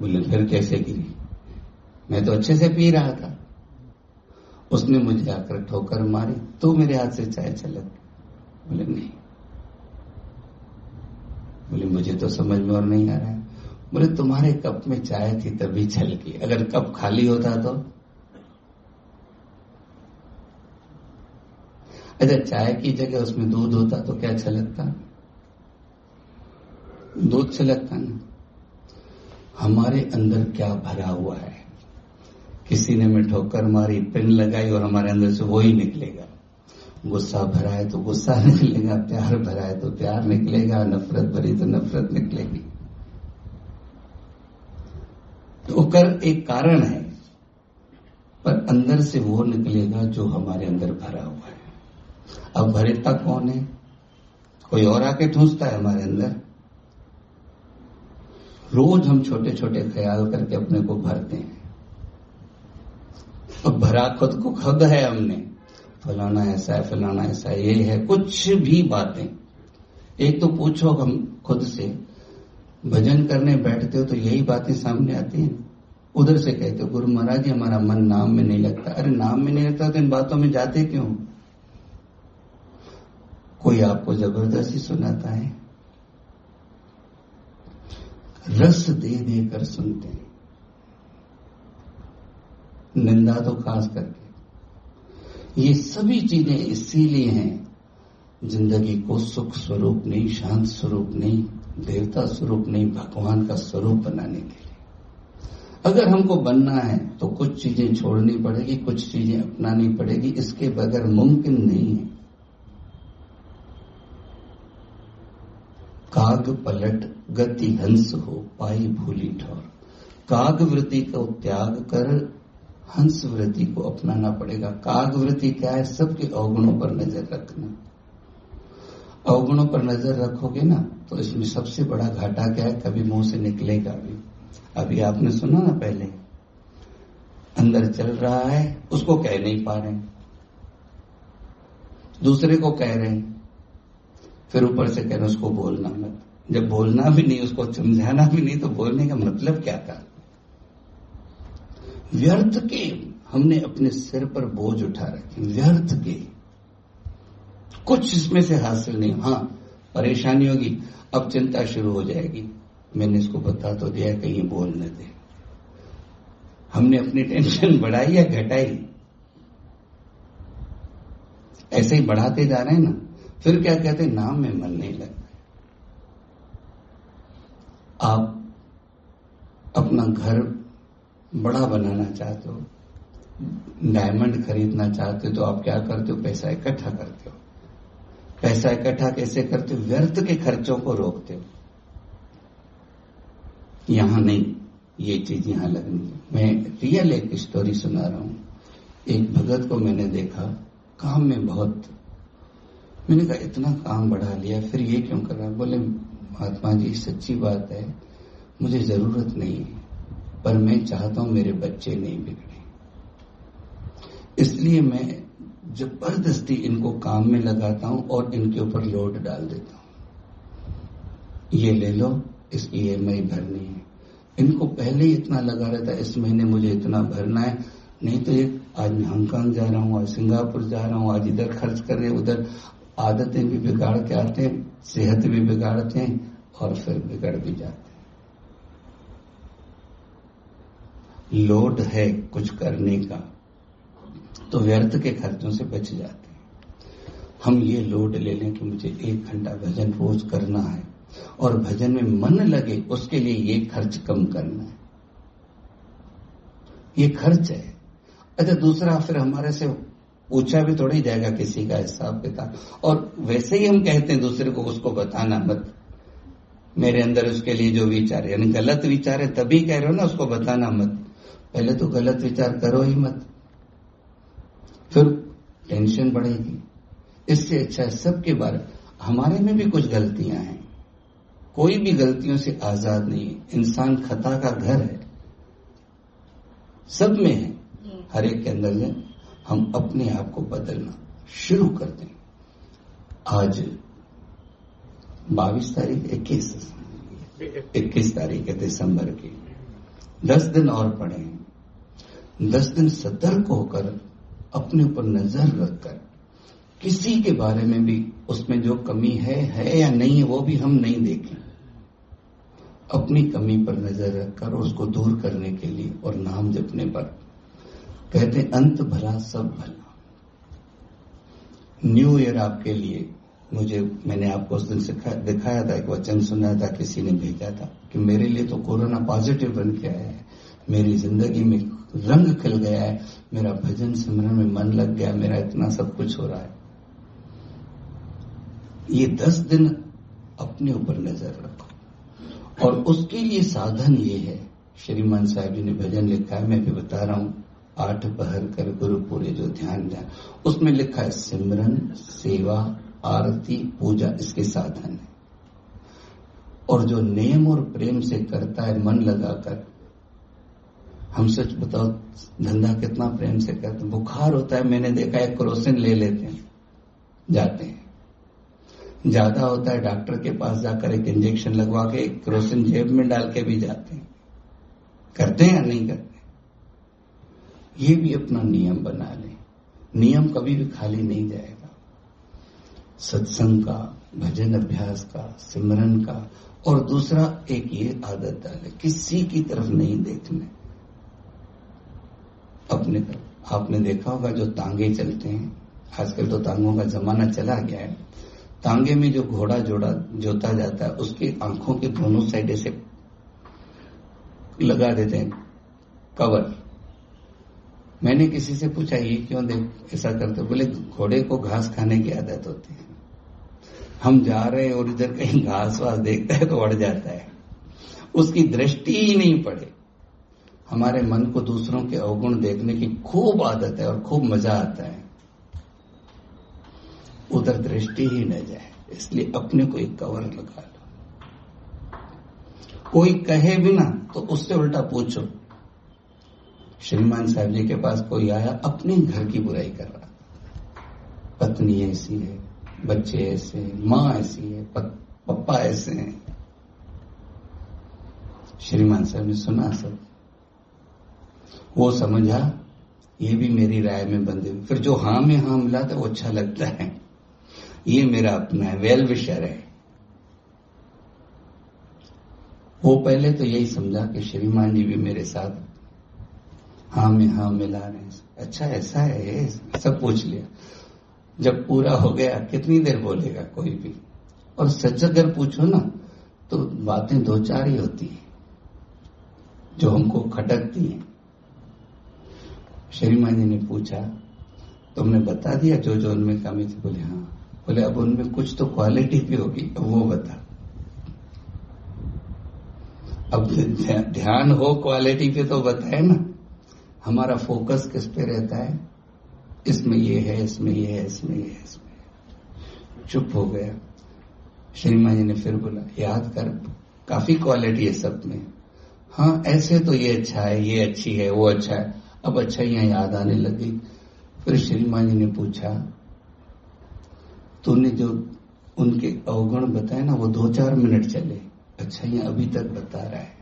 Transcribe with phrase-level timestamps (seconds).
[0.00, 1.14] बोले, फिर कैसे गिरी
[2.10, 3.38] मैं तो अच्छे से पी रहा था।
[4.72, 7.92] उसने मुझे आकर ठोकर मारी तो मेरे हाथ से चाय चलक
[8.68, 9.10] बोले, नहीं।
[11.70, 13.38] बोले, मुझे तो समझ में और नहीं आ रहा है।
[13.94, 17.92] बोले, तुम्हारे कप में चाय थी, तभी छलकी अगर कप खाली होता तो?
[22.20, 25.04] अच्छा चाय की जगह उसमें दूध होता तो क्या छलकता
[27.18, 28.20] दूध छलकता ना।
[29.58, 31.54] हमारे अंदर क्या भरा हुआ है?
[32.68, 36.24] किसी ने में ठोकर मारी, पिन लगाई और हमारे अंदर से वो ही निकलेगा।
[37.06, 41.64] गुस्सा भरा है तो गुस्सा निकलेगा, प्यार भरा है तो प्यार निकलेगा, नफरत भरी तो
[41.64, 42.58] नफरत निकलेगी।
[45.68, 47.04] तो एक कारण है,
[48.44, 51.47] पर अंदर से वो निकलेगा जो हमारे अंदर भरा हुआ है।
[52.56, 53.68] अब भरेता कौन है?
[54.70, 56.34] कोई और आके ठूसता है हमारे अंदर?
[58.74, 61.58] रोज हम छोटे छोटे ख्याल करके अपने को भरते हैं।
[63.66, 65.50] अब भरा खुद को खुद है हमने।
[66.04, 69.38] फलाना ऐसा है, फलाना ऐसा ये है, कुछ भी बातें।
[70.20, 71.98] एक तो पूछो हम खुद से,
[72.86, 75.74] भजन करने बैठते हो तो यही बातें सामने आती हैं।
[76.14, 79.40] उधर से कहते हो, गुरु महाराज जी, हमारा मन नाम में नहीं लगता। अरे नाम
[79.40, 81.27] में नहीं लगता तो इन बातों में जाते क्यों?
[83.68, 85.56] कोई आपको ज़बरदस्ती सुनाता है?
[88.50, 90.26] रस दे देकर सुनते हैं।
[92.96, 97.76] निंदा तो खास करके। ये सभी चीज़ें इसीलिए हैं,
[98.44, 101.44] ज़िंदगी को सुख स्वरूप नहीं, शांत स्वरूप नहीं,
[101.78, 104.76] देवता स्वरूप नहीं, भगवान का स्वरूप बनाने के लिए।
[105.84, 111.04] अगर हमको बनना है तो कुछ चीज़ें छोड़नी पड़ेगी, कुछ चीज़ें अपनानी पड़ेगी, इसके बगैर
[111.04, 112.17] मुमकिन नहीं है।
[116.18, 119.62] काग पलट गति हंस हो पाई भूली ठोर।
[120.28, 122.08] काग वृत्ति को त्याग कर
[122.96, 125.84] हंस वृत्ति को अपनाना पड़ेगा। काग वृत्ति क्या है?
[125.84, 127.74] सबके अवगुणों पर नज़र रखना।
[129.26, 130.76] अवगुणों पर नज़र रखोगे ना
[131.10, 132.72] तो इसमें सबसे बड़ा घाटा क्या है?
[132.80, 134.18] कभी मुँह से निकलेगा भी।
[134.76, 136.04] अभी आपने सुना ना पहले।
[137.58, 139.92] अंदर चल रहा है, उसको कह नहीं पा रहे।
[142.22, 143.37] दूसरे को कह रहे हैं
[144.52, 148.42] फिर ऊपर से कह रहे उसको बोलना मत। जब बोलना भी नहीं, उसको समझाना भी
[148.42, 150.06] नहीं तो बोलने का मतलब क्या था?
[152.14, 156.12] व्यर्थ के हमने अपने सिर पर बोझ उठा रखे। व्यर्थ के।
[157.86, 159.60] कुछ इसमें से हासिल नहीं। हाँ
[159.94, 160.78] परेशानी होगी।
[161.14, 162.60] अब चिंता शुरू हो जाएगी।
[162.96, 165.10] मैंने इसको बता तो दिया, कहीं बोल न दे।
[166.74, 168.86] हमने अपनी टेंशन बढ़ाई या घटाई?
[171.72, 173.07] ऐसे ही बढ़ाते जा रहे हैं ना।
[173.42, 175.26] फिर क्या कहते हैं, नाम में मन नहीं लगता।
[178.02, 178.34] आप
[179.76, 180.40] अपना घर
[181.34, 182.64] बड़ा बनाना चाहते हो
[183.84, 187.36] डायमंड खरीदना चाहते हो तो आप क्या करते हो, पैसा इकट्ठा करते हो।
[188.42, 191.42] पैसा इकट्ठा कैसे करते हो, व्यर्थ के खर्चों को रोकते हो।
[193.90, 194.54] यहाँ नहीं,
[195.00, 198.36] ये चीज़ यहाँ लगनी है। मैं रियल एक स्टोरी सुना रहा हूँ।
[199.08, 200.42] एक भगत को मैंने देखा,
[201.00, 201.82] काम में बहुत
[203.10, 207.34] मैंने कहा, इतना काम बढ़ा लिया, फिर ये क्यों कर रहा बोले महात्मा जी, सच्ची
[207.36, 207.94] बात है,
[208.62, 209.80] मुझे ज़रूरत नहीं है,
[210.44, 212.56] पर मैं चाहता हूँ मेरे बच्चे नहीं बिगड़े।
[214.38, 215.06] इसलिए मैं
[215.76, 219.86] ज़बरदस्ती इनको काम में लगाता हूँ और इनके ऊपर लोड डाल देता हूँ।
[221.54, 223.82] ये ले लो, इसकी ई एम आई भरनी है।
[224.38, 227.58] इनको पहले ही इतना लगा रहता है, इस महीने मुझे इतना भरना है,
[228.02, 231.28] नहीं तो ये आज मैं हांगकांग जा रहा हूँ, आज सिंगापुर जा रहा हूँ, आज
[231.28, 232.46] इधर खर्च कर रहे उधर
[232.98, 237.82] आदतें भी बिगाड़ के आते हैं, सेहत भी बिगाड़ते हैं और फिर बिगड़ भी जाते
[237.82, 237.86] हैं।
[241.38, 243.16] लोड है कुछ करने का
[244.52, 246.36] तो व्यर्थ के खर्चों से बच जाते हैं।
[247.44, 250.82] हम ये लोड ले लें कि मुझे एक घंटा भजन रोज करना है
[251.40, 254.76] और भजन में मन लगे, उसके लिए ये खर्च कम करना है।
[256.98, 257.76] ये खर्च है।
[258.38, 259.66] अच्छा दूसरा फिर हमारे से
[260.30, 264.20] पूछा भी थोड़ा ही जाएगा किसी का हिसाब किताब। और वैसे ही हम कहते हैं
[264.20, 265.74] दूसरे को उसको बताना मत।
[266.78, 269.94] मेरे अंदर उसके लिए जो विचार है यानी गलत विचार है तभी कह रहे हो
[269.94, 270.88] ना उसको बताना मत।
[271.54, 273.26] पहले तो गलत विचार करो ही मत।
[274.92, 275.04] फिर
[275.68, 276.62] टेंशन बढ़ेगी।
[277.28, 278.60] इससे अच्छा है सबके बारे
[279.02, 280.58] हमारे में भी कुछ गलतियाँ हैं।
[281.56, 285.00] कोई भी गलतियों से आज़ाद नहीं है। इंसान खता का घर है।
[286.90, 287.56] सब में है।
[288.12, 289.07] हर एक के अंदर में
[289.48, 290.94] हम अपने आप को बदलना
[291.36, 292.10] शुरू कर दें।
[293.26, 293.62] आज
[295.32, 296.72] बाईस तारीख, इक्कीस
[297.76, 299.30] इक्कीस तारीख है दिसंबर की।
[300.26, 301.26] दस दिन और पड़े
[302.42, 304.00] दस दिन सतर्क होकर
[304.54, 306.00] अपने ऊपर नज़र रखकर
[306.80, 307.96] किसी के बारे में भी
[308.28, 311.36] उसमें जो कमी है है या नहीं है, वो भी हम नहीं देखें।
[312.90, 317.27] अपनी कमी पर नज़र रखकर उसको दूर करने के लिए और नाम जपने पर।
[318.12, 319.84] कहते अंत भला सब भला
[321.84, 323.10] न्यू ईयर आपके लिए,
[323.54, 324.78] मुझे, मैंने आपको उस दिन
[325.24, 328.98] दिखाया था, एक वचन सुना था, किसी ने भेजा था, कि मेरे लिए तो कोरोना
[328.98, 330.26] पॉजिटिव बन के आया है।
[330.70, 331.58] मेरी ज़िंदगी में
[331.96, 333.00] रंग खिल गया है,
[333.34, 336.56] मेरा भजन सिमरन में मन लग गया, मेरा इतना सब कुछ हो रहा है।
[338.90, 339.84] ये दस दिन
[340.40, 344.50] अपने ऊपर नज़र रखो। और उसके लिए साधन ये है,
[344.86, 347.44] श्रीमान साहब जी ने भजन लिखा है, मैं भी बता रहा हूँ
[347.78, 350.04] आठ पहर कर गुरु पूरे जो ध्यान ध्यान
[350.46, 355.08] उसमें लिखा है, सिमरन, सेवा, आरती, पूजा इसके साधन है।
[356.68, 359.66] और जो नेम और प्रेम से करता है, मन लगाकर,
[361.16, 361.88] हम सच बताओ,
[362.42, 366.50] धंधा कितना प्रेम से करते बुखार होता है, मैंने देखा है क्रोसिन ले लेते हैं,
[367.30, 367.86] जाते हैं।
[369.06, 373.32] ज़्यादा होता है, डॉक्टर के पास जाकर एक इंजेक्शन लगवा के क्रोसिन जेब में डाल
[373.32, 374.08] के भी जाते हैं।
[375.16, 376.17] करते हैं या नहीं करते?
[377.80, 379.30] ये भी अपना नियम बना ले।
[380.00, 381.70] नियम कभी भी खाली नहीं जाएगा।
[382.98, 386.30] सत्संग का, भजन अभ्यास का, सिमरन का,
[386.66, 390.48] और दूसरा एक ये आदत डाले, किसी की तरफ़ नहीं देखने।
[392.70, 395.62] अपने तरफ़। आपने देखा होगा जो तांगे चलते हैं,
[396.00, 397.92] आजकल तो तांगों का जमाना चला गया है।
[398.64, 402.82] तांगे में जो घोड़ा जोड़ा, जोता जाता है, उसकी आँखों के दोनों साइड ऐसे
[404.62, 405.46] लगा देते हैं,
[406.18, 406.57] कवर।
[408.00, 412.10] मैंने किसी से पूछा, ये क्यों देख ऐसा करते बोले, घोड़े को घास खाने की
[412.12, 412.86] आदत होती है।
[414.02, 417.26] हम जा रहे हैं और इधर कहीं घास वास देखता है तो अड़ जाता है।
[418.14, 419.72] उसकी दृष्टि ही नहीं पड़े।
[420.70, 424.84] हमारे मन को दूसरों के अवगुण देखने की खूब आदत है और खूब मज़ा आता
[424.84, 425.02] है।
[427.30, 430.66] उधर दृष्टि ही न जाए, इसलिए अपने को एक कवर लगा लो।
[432.90, 433.84] कोई कहे भी ना
[434.14, 435.20] तो उससे उल्टा पूछो।
[436.80, 440.08] श्रीमान साहब जी के पास कोई आया, अपने घर की बुराई कर रहा।
[441.40, 442.38] पत्नी ऐसी है,
[442.86, 446.22] बच्चे ऐसे माँ ऐसी है पप्पा ऐसे हैं।
[448.60, 449.98] श्रीमान साहब ने सुना सब।
[451.76, 452.60] वो समझा,
[453.20, 456.30] ये भी मेरी राय में बंधे फिर जो हाँ में हाँ मिला था, वो अच्छा
[456.30, 457.00] लगता है।
[457.86, 459.68] ये मेरा अपना है, वेल विशर है।
[462.84, 465.67] वो पहले तो यही समझा कि श्रीमान जी भी मेरे साथ
[466.90, 469.46] हाँ में हाँ मिला रहे अच्छा ऐसा है
[469.78, 470.46] सब पूछ लिया।
[471.40, 473.94] जब पूरा हो गया, कितनी देर बोलेगा कोई भी?
[474.58, 475.78] और सच अगर पूछो ना
[476.50, 478.18] तो बातें दो चार ही होती है,
[479.78, 481.04] जो हमको खटकती हैं।
[482.92, 484.00] श्रीमान जी ने पूछा,
[484.96, 486.80] तुमने बता दिया जो जो उनमें कमी थी?
[486.82, 487.34] बोले हाँ।
[487.66, 490.44] बोले, अब उनमें कुछ तो क्वालिटी भी होगी, अब वो बता।
[493.32, 493.50] अब
[494.12, 496.27] ध्यान हो क्वालिटी पे तो बताए ना।
[497.08, 498.78] हमारा फोकस किस पे रहता है?
[499.66, 503.74] इसमें ये है, इसमें ये है, इसमें ये है, इसमें चुप हो गया।
[504.76, 506.48] श्रीमा जी ने फिर बोला, याद कर,
[507.08, 508.46] काफ़ी क्वालिटी है सब में।
[509.10, 511.94] हाँ ऐसे तो ये अच्छा है, ये अच्छी है, वो अच्छा है।
[512.24, 513.70] अब अच्छाइयाँ याद आने लगी।
[514.44, 515.70] फिर श्रीमा जी ने पूछा,
[517.64, 518.08] तूने जो
[518.78, 521.40] उनके अवगुण बताए ना, वो दो चार मिनट चले।
[521.80, 523.36] अच्छाइयाँ अभी तक बता रहा है।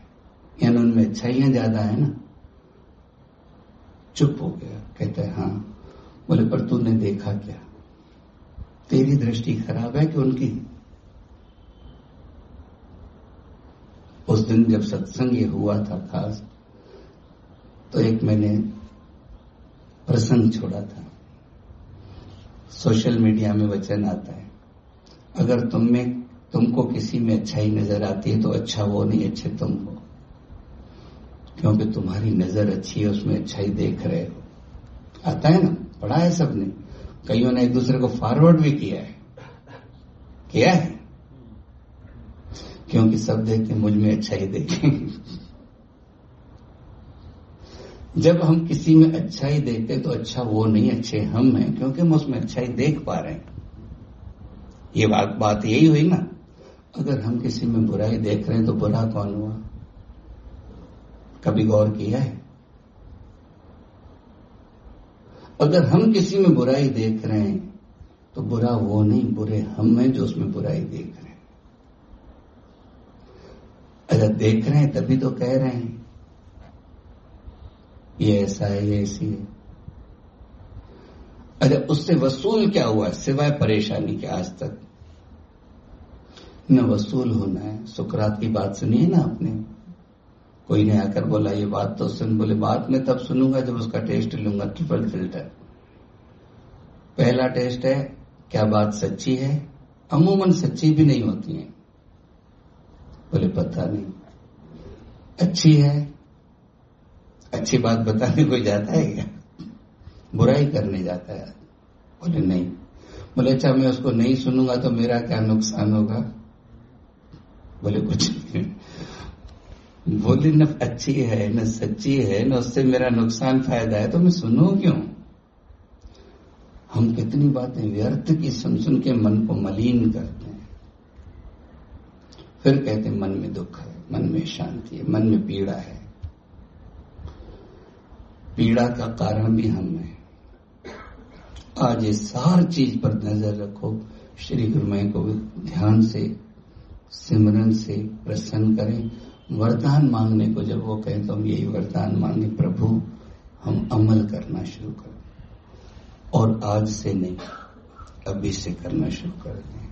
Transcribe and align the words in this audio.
यानी 0.63 0.77
उनमें 0.77 1.05
अच्छाइयाँ 1.05 1.49
ज़्यादा 1.49 1.79
है 1.79 1.99
ना। 2.01 2.13
चुप 4.17 4.37
हो 4.41 4.49
गया। 4.53 4.79
कहता 4.97 5.21
है 5.21 5.33
हाँ। 5.33 5.49
बोले, 6.29 6.45
पर 6.45 6.61
तूने 6.69 6.91
देखा 6.93 7.33
क्या? 7.33 7.55
तेरी 8.89 9.15
दृष्टि 9.17 9.53
खराब 9.57 9.95
है 9.97 10.05
कि 10.05 10.17
उनकी? 10.17 10.49
उस 14.27 14.39
दिन 14.39 14.63
जब 14.65 14.81
सत्संग 14.83 15.35
ये 15.35 15.45
हुआ 15.45 15.77
था 15.79 15.97
खास 16.07 16.43
तो 17.93 17.99
एक 17.99 18.23
मैंने 18.23 18.57
प्रसंग 20.07 20.51
छोड़ा 20.53 20.81
था। 20.81 21.03
सोशल 22.73 23.17
मीडिया 23.19 23.53
में 23.53 23.65
वचन 23.67 24.05
आता 24.05 24.33
है, 24.33 24.45
अगर 25.35 25.65
तुम 25.67 25.85
में, 25.91 26.21
तुमको 26.53 26.83
किसी 26.83 27.19
में 27.19 27.39
अच्छाई 27.39 27.69
नज़र 27.71 28.03
आती 28.03 28.31
है 28.31 28.41
तो 28.41 28.49
अच्छा 28.49 28.83
वो 28.83 29.03
नहीं, 29.03 29.29
अच्छे 29.29 29.49
तुम 29.51 29.73
हो। 29.75 29.96
क्योंकि 31.59 31.85
तुम्हारी 31.85 32.31
नज़र 32.31 32.69
अच्छी 32.69 33.01
है, 33.01 33.07
उसमें 33.07 33.39
अच्छाई 33.39 33.69
देख 33.69 34.07
रहे 34.07 34.21
हो। 34.21 34.43
आता 35.25 35.49
है 35.49 35.63
ना? 35.63 35.69
पढ़ा 36.01 36.15
है 36.15 36.31
सबने। 36.31 36.65
कईयों 37.27 37.51
ने 37.51 37.63
एक 37.63 37.73
दूसरे 37.73 37.99
को 37.99 38.07
फॉरवर्ड 38.07 38.61
भी 38.61 38.71
किया 38.71 39.01
है। 39.01 39.15
किया 40.51 40.71
है? 40.71 40.99
क्योंकि 42.91 43.17
सब 43.17 43.45
देख 43.45 43.67
के 43.67 43.73
मुझमें 43.73 44.17
अच्छाई 44.17 44.47
देखें 44.47 45.07
जब 48.17 48.41
हम 48.41 48.67
किसी 48.67 48.95
में 48.95 49.13
अच्छाई 49.13 49.59
देखते 49.59 49.97
तो 49.97 50.09
अच्छा 50.09 50.41
वो 50.41 50.65
नहीं, 50.65 50.91
अच्छे 50.91 51.19
हम 51.19 51.57
हैं, 51.57 51.77
क्योंकि 51.77 52.01
हम 52.01 52.13
उसमें 52.13 52.41
अच्छाई 52.41 52.67
देख 52.67 53.03
पा 53.05 53.19
रहे 53.19 53.33
हैं। 53.33 53.45
ये 54.95 55.07
बात 55.07 55.27
बात 55.27 55.65
यही 55.65 55.85
हुई 55.85 56.01
ना? 56.01 56.27
अगर 56.97 57.21
हम 57.21 57.39
किसी 57.39 57.65
में 57.65 57.87
बुराई 57.87 58.17
देख 58.17 58.49
रहे 58.49 58.57
हैं 58.57 58.65
तो 58.65 58.73
बुरा 58.73 59.05
कौन 59.05 59.35
हुआ? 59.35 59.66
कभी 61.43 61.63
गौर 61.63 61.89
किया 61.89 62.19
है? 62.19 62.41
अगर 65.61 65.85
हम 65.85 66.13
किसी 66.13 66.39
में 66.39 66.55
बुराई 66.55 66.89
देख 66.89 67.25
रहे 67.25 67.41
हैं 67.41 67.67
तो 68.35 68.41
बुरा 68.41 68.69
वो 68.69 69.03
नहीं, 69.03 69.33
बुरे 69.33 69.59
हम 69.59 69.99
हैं 69.99 70.11
जो 70.11 70.23
उसमें 70.23 70.51
बुराई 70.51 70.81
देख 70.81 71.15
रहे 71.15 71.29
हैं। 71.29 71.47
अगर 74.11 74.35
देख 74.35 74.69
रहे 74.69 74.79
हैं, 74.79 74.91
तभी 74.91 75.17
तो 75.17 75.29
कह 75.29 75.57
रहे 75.57 75.69
हैं, 75.69 76.05
ये 78.21 78.41
ऐसा 78.41 78.65
है, 78.65 78.87
ये 78.87 79.01
ऐसी 79.01 79.25
है। 79.25 79.47
अरे, 81.61 81.77
उससे 81.77 82.15
वसूल 82.15 82.69
क्या 82.69 82.85
हुआ? 82.85 83.09
सिवाय 83.09 83.51
परेशानी 83.51 84.17
के 84.17 84.27
आज 84.27 84.45
तक। 84.45 84.81
न 86.71 86.79
वसूल 86.79 87.31
होना 87.31 87.59
है। 87.59 87.85
सुकरात 87.85 88.39
की 88.41 88.47
बात 88.47 88.75
सुनी 88.75 88.97
है 88.97 89.07
ना 89.07 89.17
आपने। 89.17 89.76
कोई 90.67 90.83
ने 90.83 90.97
आकर 90.97 91.25
बोला, 91.25 91.51
ये 91.51 91.65
बात 91.65 91.95
तो 91.99 92.07
सुन। 92.07 92.37
बोले 92.37 92.53
बात 92.53 92.87
में 92.89 93.05
तब 93.05 93.17
सुनूँगा 93.17 93.61
जब 93.61 93.75
उसका 93.75 93.99
टेस्ट 93.99 94.35
लूँगा 94.35 94.65
ट्रिपल 94.65 95.09
फ़िल्टर 95.09 95.39
पहला 97.17 97.47
टेस्ट 97.47 97.85
है, 97.85 98.17
क्या 98.51 98.63
बात 98.63 98.93
सच्ची 98.93 99.35
है? 99.35 99.69
अमूमन 100.11 100.51
सच्ची 100.51 100.91
भी 100.91 101.05
नहीं 101.05 101.23
होती 101.23 101.53
है। 101.53 101.63
बोले, 103.31 103.47
पता 103.47 103.85
नहीं। 103.85 104.05
अच्छी 105.41 105.73
है? 105.73 106.13
अच्छी 107.53 107.77
बात 107.77 107.99
बताने 107.99 108.43
कोई 108.43 108.61
जाता 108.61 108.91
है 108.91 109.13
क्या? 109.13 109.25
बुराई 110.35 110.65
करने 110.65 111.03
जाता 111.03 111.33
है। 111.33 111.49
बोले, 112.21 112.39
नहीं। 112.39 112.65
बोले 113.35 113.51
अच्छा 113.51 113.73
मैं 113.73 113.87
उसको 113.87 114.11
नहीं 114.11 114.35
सुनूँगा 114.35 114.75
तो 114.75 114.89
मेरा 114.89 115.19
क्या 115.19 115.39
नुकसान 115.39 115.93
होगा? 115.93 116.19
बोले, 117.83 118.01
कुछ 118.01 118.36
बोली 120.09 120.51
न 120.51 120.65
अच्छी 120.65 121.13
है, 121.13 121.53
न 121.53 121.65
सच्ची 121.65 122.17
है, 122.17 122.49
न 122.49 122.53
उससे 122.53 122.83
मेरा 122.83 123.09
नुकसान 123.09 123.61
फ़ायदा 123.61 123.97
है 123.97 124.11
तो 124.11 124.19
मैं 124.19 124.31
सुनू 124.31 124.67
क्यों? 124.67 125.01
हम 126.93 127.15
कितनी 127.15 127.47
बातें 127.49 127.93
व्यर्थ 127.93 128.41
की 128.41 128.51
सुन 128.51 128.77
सुन 128.77 129.01
के 129.01 129.13
मन 129.13 129.47
को 129.47 129.53
मलिन 129.53 130.11
करते 130.11 130.45
हैं। 130.45 130.69
फिर 132.63 132.77
कहते 132.77 133.09
मन 133.09 133.29
में 133.29 133.53
दुख 133.53 133.79
है, 133.79 133.95
मन 134.11 134.31
में 134.31 134.45
शांति 134.45 134.97
है, 134.97 135.09
मन 135.09 135.27
में 135.27 135.47
पीड़ा 135.47 135.73
है। 135.73 136.07
पीड़ा 138.57 138.87
का 138.87 139.07
कारण 139.07 139.55
भी 139.55 139.67
हम 139.67 139.97
है। 139.97 140.17
आज 141.81 142.03
ये 142.03 142.13
सार 142.13 142.63
चीज़ 142.63 142.97
पर 142.97 143.13
नज़र 143.13 143.55
रखो, 143.55 144.01
श्री 144.39 144.67
गुरु 144.67 144.73
गुरुमय 144.73 145.05
को 145.05 145.23
ध्यान 145.61 146.01
से, 146.01 146.39
सिमरन 147.11 147.71
से 147.71 147.93
प्रसन्न 147.97 148.75
करें। 148.75 149.11
वरदान 149.49 150.09
मांगने 150.09 150.47
को 150.47 150.63
जब 150.63 150.83
वो 150.85 150.95
कहें 150.97 151.25
तो 151.27 151.33
हम 151.33 151.45
यही 151.45 151.65
वरदान 151.67 152.15
मांगे, 152.15 152.47
प्रभु, 152.51 152.87
हम 153.63 153.87
अमल 153.91 154.25
करना 154.25 154.63
शुरू 154.65 154.91
करें 154.91 155.15
और 156.33 156.59
आज 156.65 156.87
से 156.89 157.13
नहीं, 157.13 157.37
अभी 158.27 158.51
से 158.51 158.71
करना 158.73 159.09
शुरू 159.09 159.31
कर 159.43 159.53
दें। 159.53 159.85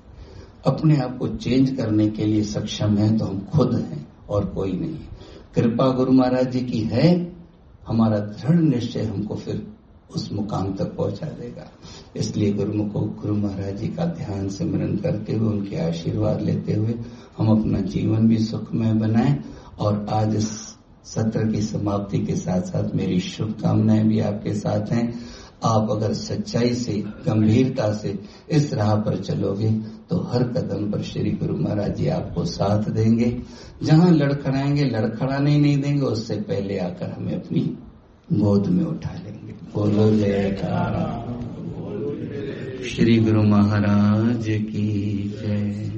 अपने 0.66 0.98
आप 0.98 1.18
को 1.18 1.28
चेंज 1.28 1.76
करने 1.78 2.08
के 2.10 2.26
लिए 2.26 2.44
सक्षम 2.46 2.98
है 2.98 3.18
तो 3.18 3.26
हम 3.26 3.40
खुद 3.48 3.76
हैं 3.76 4.06
और 4.30 4.46
कोई 4.48 4.72
नहीं। 4.72 4.98
कृपा 5.56 5.90
गुरु 5.92 6.12
महाराज 6.12 6.52
जी 6.52 6.62
की 6.62 6.80
है, 6.84 7.08
हमारा 7.88 8.20
दृढ़ 8.20 8.60
निश्चय 8.62 9.04
हमको 9.04 9.36
फिर 9.36 9.66
उस 10.16 10.32
मुकाम 10.32 10.74
तक 10.74 10.96
पहुँचा 10.96 11.28
देगा। 11.30 11.68
इसलिए 12.16 12.52
गुरु 12.54 12.84
को 12.86 13.00
गुरु 13.22 13.36
महाराज 13.36 13.78
जी 13.78 13.88
का 13.88 14.06
ध्यान 14.16 14.48
सिमरन 14.50 14.96
करते 14.98 15.34
हुए, 15.34 15.50
उनके 15.50 15.78
आशीर्वाद 15.80 16.42
लेते 16.42 16.74
हुए 16.74 16.94
हम 17.38 17.48
अपना 17.50 17.80
जीवन 17.88 18.28
भी 18.28 18.38
सुखमय 18.38 18.94
बनाए 18.94 19.38
और 19.80 20.06
आज 20.10 20.36
इस 20.36 20.50
सत्र 21.06 21.46
की 21.52 21.62
समाप्ति 21.62 22.20
के 22.20 22.36
साथ 22.36 22.62
साथ 22.62 22.94
मेरी 22.96 23.20
शुभकामनाएँ 23.20 24.04
भी 24.04 24.20
आपके 24.20 24.54
साथ 24.54 24.92
हैं। 24.94 25.08
आप 25.64 25.88
अगर 25.92 26.14
सच्चाई 26.14 26.74
से 26.76 26.94
गंभीरता 27.26 27.92
से 27.94 28.18
इस 28.50 28.74
राह 28.74 28.96
पर 28.96 29.18
चलोगे 29.18 29.70
तो 30.10 30.18
हर 30.32 30.44
कदम 30.44 30.92
पर 30.92 31.02
श्री 31.02 31.32
गुरु 31.32 31.56
महाराज 31.58 31.96
जी 31.98 32.08
आपको 32.08 32.46
साथ 32.46 32.90
देंगे। 32.90 33.30
जहाँ 33.84 34.12
लड़खड़ाएँगे 34.12 34.84
लड़खड़ाने 34.84 35.58
नहीं 35.58 35.78
देंगे 35.78 36.02
उससे 36.02 36.36
पहले 36.42 36.78
आकर 36.80 37.12
हमें 37.12 37.34
अपनी 37.34 37.62
गोद 38.34 38.68
में 38.68 38.84
उठा 38.84 39.14
लेंगे। 39.16 39.54
बोलो 39.74 40.10
जयकारा 40.18 41.08
श्री 42.88 43.18
गुरु 43.20 43.44
महाराज 43.44 44.46
की 44.46 44.90
जय। 45.42 45.95